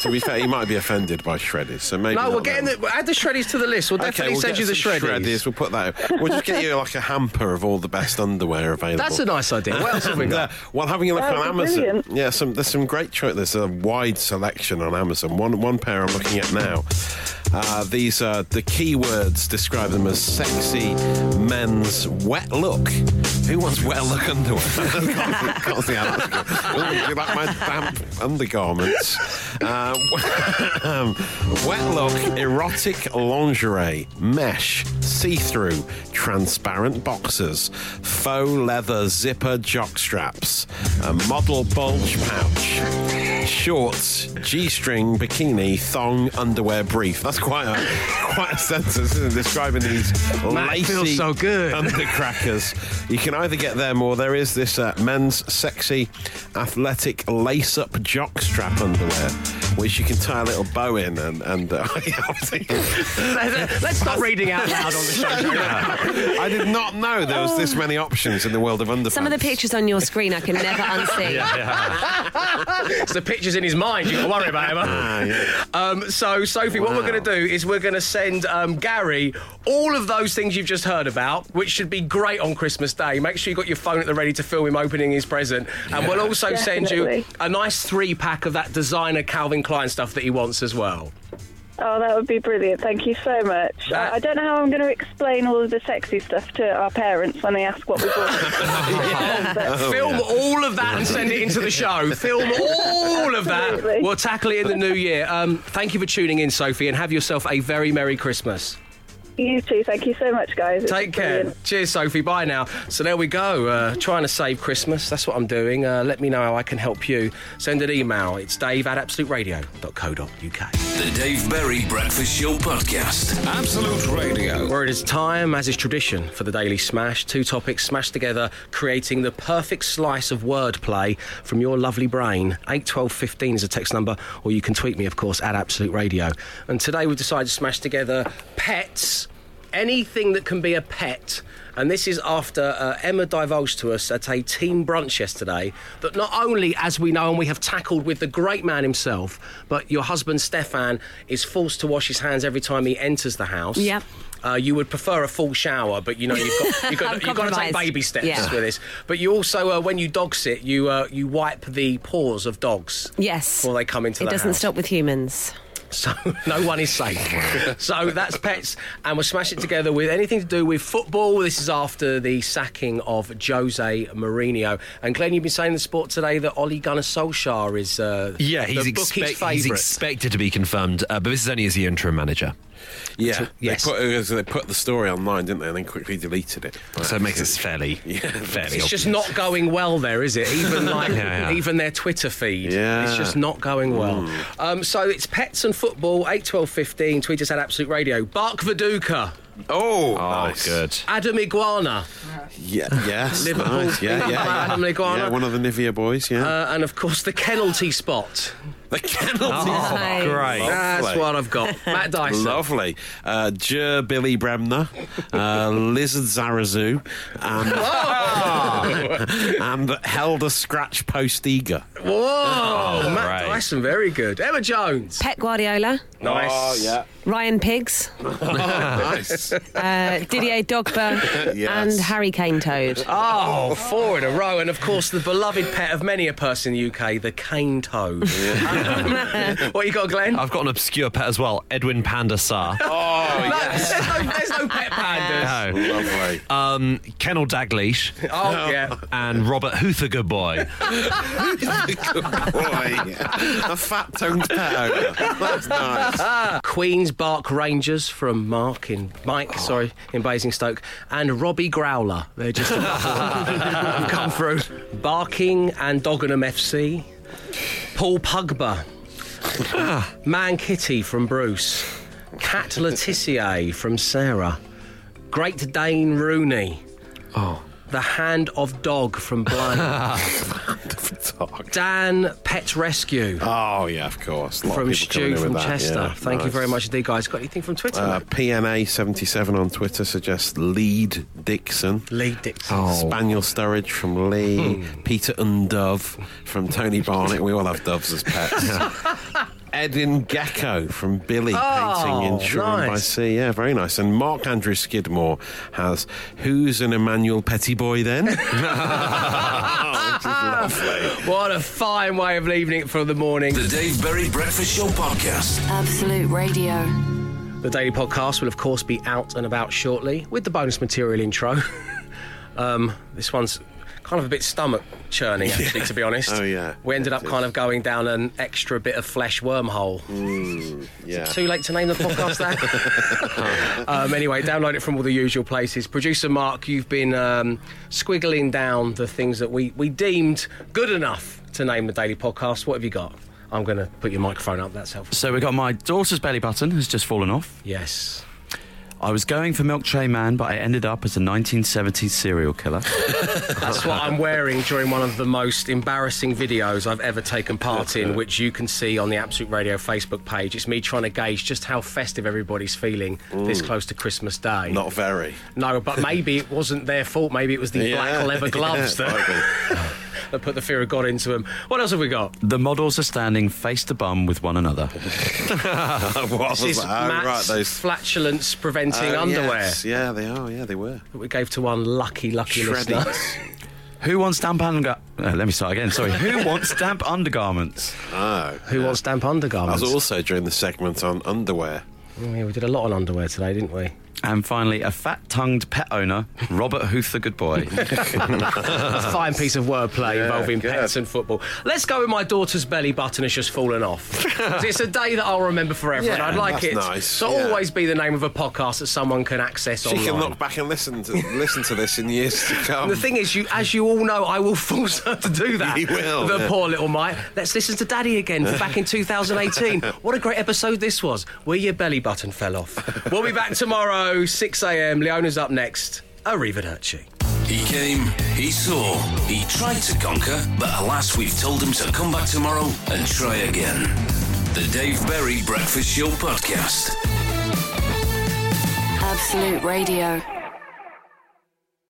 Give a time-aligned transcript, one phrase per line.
[0.01, 2.15] to be fair, he might be offended by shreddies, so maybe.
[2.15, 3.91] no, not we're getting the, add the shreddies to the list.
[3.91, 5.45] We'll Okay, definitely we'll send get you the some shreddies.
[5.47, 5.95] We'll put that.
[6.21, 9.03] We'll just get you like a hamper of all the best underwear available.
[9.03, 9.75] That's a nice idea.
[9.81, 10.53] What else have we And, uh, got?
[10.73, 12.07] while having a look That on would be Amazon, brilliant.
[12.13, 13.35] yeah, some there's some great choice.
[13.35, 15.37] There's a wide selection on Amazon.
[15.37, 16.85] One one pair I'm looking at now.
[17.53, 20.95] Uh, these are the keywords describe them as sexy
[21.39, 22.89] men's wet look.
[23.47, 24.61] Who wants wet look underwear?
[24.61, 26.45] can't, can't see how that's good.
[26.77, 29.17] Oh, do you like my damp undergarments?
[29.61, 29.97] Uh,
[30.85, 31.15] um,
[31.67, 35.83] wet look, erotic lingerie, mesh, see-through,
[36.13, 37.71] transparent boxers,
[38.03, 40.67] faux leather zipper jock straps,
[41.05, 47.23] a model bulge pouch, shorts, g-string, bikini, thong, underwear brief.
[47.23, 47.75] That's quite a
[48.35, 49.35] quite a sentence, isn't it?
[49.35, 51.73] Describing these Matt, lacy feels so good.
[51.75, 52.75] undercrackers.
[53.11, 55.94] You can either get them or there is this uh, men's sexy
[56.57, 59.31] athletic lace-up jockstrap underwear,
[59.77, 61.73] which you can tie a little bow in and and.
[61.73, 61.87] Uh,
[63.83, 65.29] Let's stop reading out loud on the show.
[66.41, 69.13] I did not know there was this many options in the world of underpants.
[69.13, 71.41] Some of the pictures on your screen I can never unsee.
[73.03, 74.11] it's the pictures in his mind.
[74.11, 74.79] You got to worry about him.
[74.81, 75.65] Ah, yeah.
[75.75, 79.35] Um, so, Sophie, what we're going to do is we're going to send um, Gary
[79.67, 83.19] all of those things you've just heard about, which should be great on Christmas Day.
[83.19, 85.69] Make sure you've got your phone at the ready to film him opening his present,
[85.91, 90.15] and we'll also send you a nice three pack of that designer Calvin Klein stuff
[90.15, 91.13] that he wants as well.
[91.77, 92.81] Oh, that would be brilliant.
[92.81, 93.91] Thank you so much.
[93.91, 96.47] That- I, I don't know how I'm going to explain all of the sexy stuff
[96.53, 99.55] to our parents when they ask what we bought.
[99.57, 102.11] But- Film all of that and send it into the show.
[102.15, 103.73] Film all of that.
[103.75, 104.03] Absolutely.
[104.03, 105.27] We'll tackle it in the new year.
[105.29, 108.77] Um, thank you for tuning in, Sophie, and have yourself a very Merry Christmas.
[109.39, 109.83] You too.
[109.85, 110.83] Thank you so much, guys.
[110.83, 111.41] It's Take care.
[111.43, 111.65] brilliant.
[111.65, 112.21] Cheers, Sophie.
[112.21, 112.67] Bye now.
[112.89, 113.67] So there we go.
[113.67, 115.09] Uh, trying to save Christmas.
[115.11, 115.85] That's what I'm doing.
[115.85, 117.31] Uh, let me know how I can help you.
[117.59, 118.37] Send an email.
[118.37, 120.73] It's dave at absoluteradio.co.uk.
[120.73, 123.45] The Dave Berry Breakfast Show Podcast.
[123.47, 124.69] Absolute Radio.
[124.69, 127.25] Where it is time, as is tradition, for the Daily Smash.
[127.25, 132.57] Two topics smashed together, creating the perfect slice of wordplay from your lovely brain.
[132.69, 136.31] 81215 is a text number, or you can tweet me, of course, at Absolute Radio.
[136.69, 138.25] And today we've decided to smash together
[138.57, 139.24] pets,
[139.75, 141.43] anything that can be a pet.
[141.77, 145.73] And this is after uh, Emma divulged to us at a team brunch yesterday
[146.03, 149.41] that not only, as we know and we have tackled with the great man himself,
[149.69, 153.47] but your husband Stefan is forced to wash his hands every time he enters the
[153.47, 153.77] house.
[153.77, 154.05] Yep.
[154.45, 157.35] Uh, you would prefer a full shower, but you know you've got you've got, you've
[157.37, 158.43] got to take baby steps Yeah.
[158.43, 158.79] with this.
[159.09, 162.61] But you also, uh, when you dog sit, you uh, you wipe the paws of
[162.61, 163.63] dogs Yes.
[163.63, 164.59] before they come into It doesn't house.
[164.59, 165.53] stop with humans.
[165.95, 166.13] So
[166.47, 167.81] no one is safe.
[167.81, 171.39] so that's pets, and we'll smash it together with anything to do with football.
[171.39, 174.81] This is after the sacking of Jose Mourinho.
[175.03, 178.37] And Glenn, you've been saying in the sport today that Ole Gunnar Solskjaer is uh,
[178.39, 181.87] Yeah, he's, bookies' he's expected to be confirmed, uh, but this is only as the
[181.87, 182.55] interim manager.
[183.17, 183.85] Yeah, yes.
[183.85, 186.79] they, put, uh, they put the story online, didn't they, and then quickly deleted it.
[187.03, 190.49] So it makes it fairly, yeah, fairly It's just not going well there, is it?
[190.53, 191.57] Even like Yeah, yeah.
[191.57, 193.05] even their Twitter feed, Yeah.
[193.05, 194.29] it's just not going well.
[194.59, 196.27] Um, so it's pets and football.
[196.29, 197.21] 8, 12, 15.
[197.23, 198.25] Tweet us at Absolute Radio.
[198.25, 199.33] Bark Viduka.
[199.69, 200.67] Oh, Oh, nice.
[200.67, 200.99] good.
[201.09, 202.05] Adam Iguana.
[202.59, 204.03] Yeah, yes, Liverpool nice.
[204.03, 204.65] Yeah, yeah, yeah.
[204.67, 205.25] Adam Liguana.
[205.25, 205.29] yeah.
[205.31, 206.31] One of the Nivea boys.
[206.31, 208.53] Yeah, Uh, and of course, the penalty spot.
[208.91, 209.49] the kennel.
[209.51, 210.25] Nice.
[210.25, 210.59] Great.
[210.69, 211.21] That's Lovely.
[211.21, 211.75] what I've got.
[211.87, 212.45] Matt Dyson.
[212.45, 212.97] Lovely.
[213.25, 214.89] Uh, Jer Billy Bremner,
[215.33, 217.05] uh, Lizard Zarazu,
[217.41, 217.73] and,
[219.61, 221.83] and Helder Scratch Post Eager.
[222.03, 223.53] Whoa, Matt great.
[223.53, 224.41] Dyson, very good.
[224.41, 225.19] Emma Jones.
[225.19, 226.51] Pep Guardiola, Nice.
[226.53, 227.05] Oh, yeah.
[227.27, 229.44] Ryan Pigs, nice.
[229.53, 231.71] Uh, Didier Dogba, Yes.
[231.71, 233.05] and Harry Kane Toad.
[233.09, 234.59] Oh, four in a row.
[234.59, 237.83] And of course, the beloved pet of many a person in the UK, the cane
[237.83, 238.29] toad.
[239.73, 240.39] what you got, Glenn?
[240.39, 242.77] I've got an obscure pet as well, Edwin Panda Sar.
[242.81, 245.75] Oh, No, there's, no, there's no pet pandas.
[245.75, 245.95] No.
[245.95, 246.41] Lovely.
[246.51, 248.13] Um, Kennel Dalglish.
[248.33, 248.97] Oh, yeah.
[249.13, 250.67] And Robert Hoother, good boy.
[250.81, 253.15] Good boy,
[253.67, 255.13] a fat tongued pet owner.
[255.39, 256.61] That's nice.
[256.63, 260.81] Queen's Bark Rangers from Mark in Mike, sorry, in Basingstoke,
[261.11, 262.25] and Robbie Growler.
[262.37, 262.71] They're just
[264.09, 264.61] come through.
[265.03, 267.03] Barking and Doggenham FC.
[267.97, 268.85] Paul Pugba.
[270.25, 271.85] Man Kitty from Bruce.
[272.39, 274.57] Cat Letitia from Sarah.
[275.33, 276.85] Great Dane Rooney.
[277.35, 277.61] Oh.
[277.95, 279.79] The Hand of Dog from Blaine.
[281.71, 283.39] Dan Pet Rescue.
[283.41, 284.65] Oh, yeah, of course.
[284.65, 285.95] A lot of from people coming Stu in from that, Chester.
[285.95, 286.53] yeah, Thank you nice.
[286.55, 287.29] very much indeed, guys.
[287.29, 288.01] Got anything from Twitter?
[288.01, 288.31] Uh, mate?
[288.31, 292.03] PNA77 on Twitter suggests Lead Dixon.
[292.11, 292.77] Lee Dixon.
[292.77, 292.93] Oh.
[292.93, 294.83] Spaniel Sturridge from Lee.
[294.83, 295.03] Hmm.
[295.03, 297.43] Peter Undove from Tony Barnett.
[297.43, 298.67] We all have doves as pets.
[299.75, 302.97] Edin Gecko from Billy Oh, Painting in Shoreham by.
[302.97, 303.35] Sea.
[303.37, 303.99] Yeah, very nice.
[303.99, 305.37] And Mark Andrew Skidmore
[305.73, 306.07] has
[306.39, 308.27] Who's an Emmanuel Pettyboy then?
[308.27, 311.11] Which is lovely.
[311.31, 313.55] What a fine way of leaving it for the morning.
[313.55, 315.61] The Dave Berry Breakfast Show Podcast.
[315.69, 316.85] Absolute Radio.
[317.63, 321.21] The daily podcast will, of course, be out and about shortly with the bonus material
[321.21, 321.57] intro.
[322.57, 323.59] um, this one's
[324.05, 324.83] kind of a bit stomach
[325.15, 326.31] churning, actually, to be honest.
[326.33, 326.75] Oh, yeah.
[326.85, 327.49] We ended Yeah, up it kind is.
[327.49, 330.03] of going down an extra bit of flesh wormhole.
[331.07, 331.25] Yeah.
[331.25, 333.85] Too late to name the podcast that.
[333.89, 335.87] um, anyway, download it from all the usual places.
[335.87, 337.59] Producer Mark, you've been um,
[337.91, 342.67] squiggling down the things that we, we deemed good enough to name the daily podcast.
[342.67, 343.15] What have you got?
[343.53, 344.73] I'm going to put your microphone up.
[344.73, 345.15] That's helpful.
[345.15, 347.61] So we've got my daughter's belly button has just fallen off.
[347.65, 348.25] Yes.
[349.05, 352.55] I was going for Milk Tray Man, but I ended up as a 1970s serial
[352.55, 352.81] killer.
[353.61, 357.97] That's what I'm wearing during one of the most embarrassing videos I've ever taken part
[357.97, 360.55] in, which you can see on the Absolute Radio Facebook page.
[360.55, 364.73] It's me trying to gauge just how festive everybody's feeling this close to Christmas Day.
[364.73, 365.35] Not very.
[365.55, 367.31] No, but maybe it wasn't their fault.
[367.31, 367.97] Maybe it was the Yeah.
[367.97, 369.93] black leather gloves Yeah, that,
[370.31, 371.45] that put the fear of God into them.
[371.69, 372.35] What else have we got?
[372.41, 374.87] the models are standing face to bum with one another.
[374.87, 376.87] what was is that?
[377.05, 379.85] Oh, Matt's right, those flatulence preventing Oh, underwear yes.
[379.85, 380.51] Yeah, they are.
[380.51, 381.01] Yeah, they were.
[381.13, 382.99] that we gave to one lucky, lucky listener.
[383.01, 383.51] Shreddies.
[384.01, 385.03] Who wants damp undergarments?
[385.19, 385.91] Uh, let me start again.
[385.91, 386.13] Sorry.
[386.13, 387.95] Who wants damp undergarments?
[388.13, 388.51] Oh.
[388.67, 389.81] Who wants damp undergarments?
[389.83, 391.83] I was also during the segment on underwear.
[392.21, 393.91] Oh, yeah, we did a lot on underwear today, didn't we?
[394.23, 397.67] And finally, a fat-tongued pet owner, Robert Huth, the good boy.
[397.73, 400.73] a fine piece of wordplay involving good.
[400.73, 401.41] pets and football.
[401.65, 404.25] Let's go with my daughter's belly button has just fallen off.
[404.65, 407.45] it's a day that I'll remember forever, and I'd like that's it nice, to yeah.
[407.49, 410.05] always be the name of a podcast that someone can access She online.
[410.07, 412.89] can look back and listen to listen to this in years to come.
[412.89, 415.75] The thing is, you, as you all know, I will force her to do that.
[415.85, 416.49] You will, The yeah.
[416.49, 417.17] poor little mite.
[417.37, 419.81] Let's listen to Daddy again for back in 2018.
[420.03, 423.11] what a great episode this was, where your belly button fell off.
[423.11, 423.53] we'll be back
[424.05, 425.01] tomorrow, 6 a.m.
[425.01, 426.03] Leona's up next.
[426.27, 427.05] Arrivederci.
[427.47, 432.13] He came, he saw, he tried to conquer, but alas, we've told him to come
[432.13, 433.83] back tomorrow and try again.
[434.53, 436.95] The Dave Berry Breakfast Show Podcast.
[439.01, 440.21] Absolute Radio.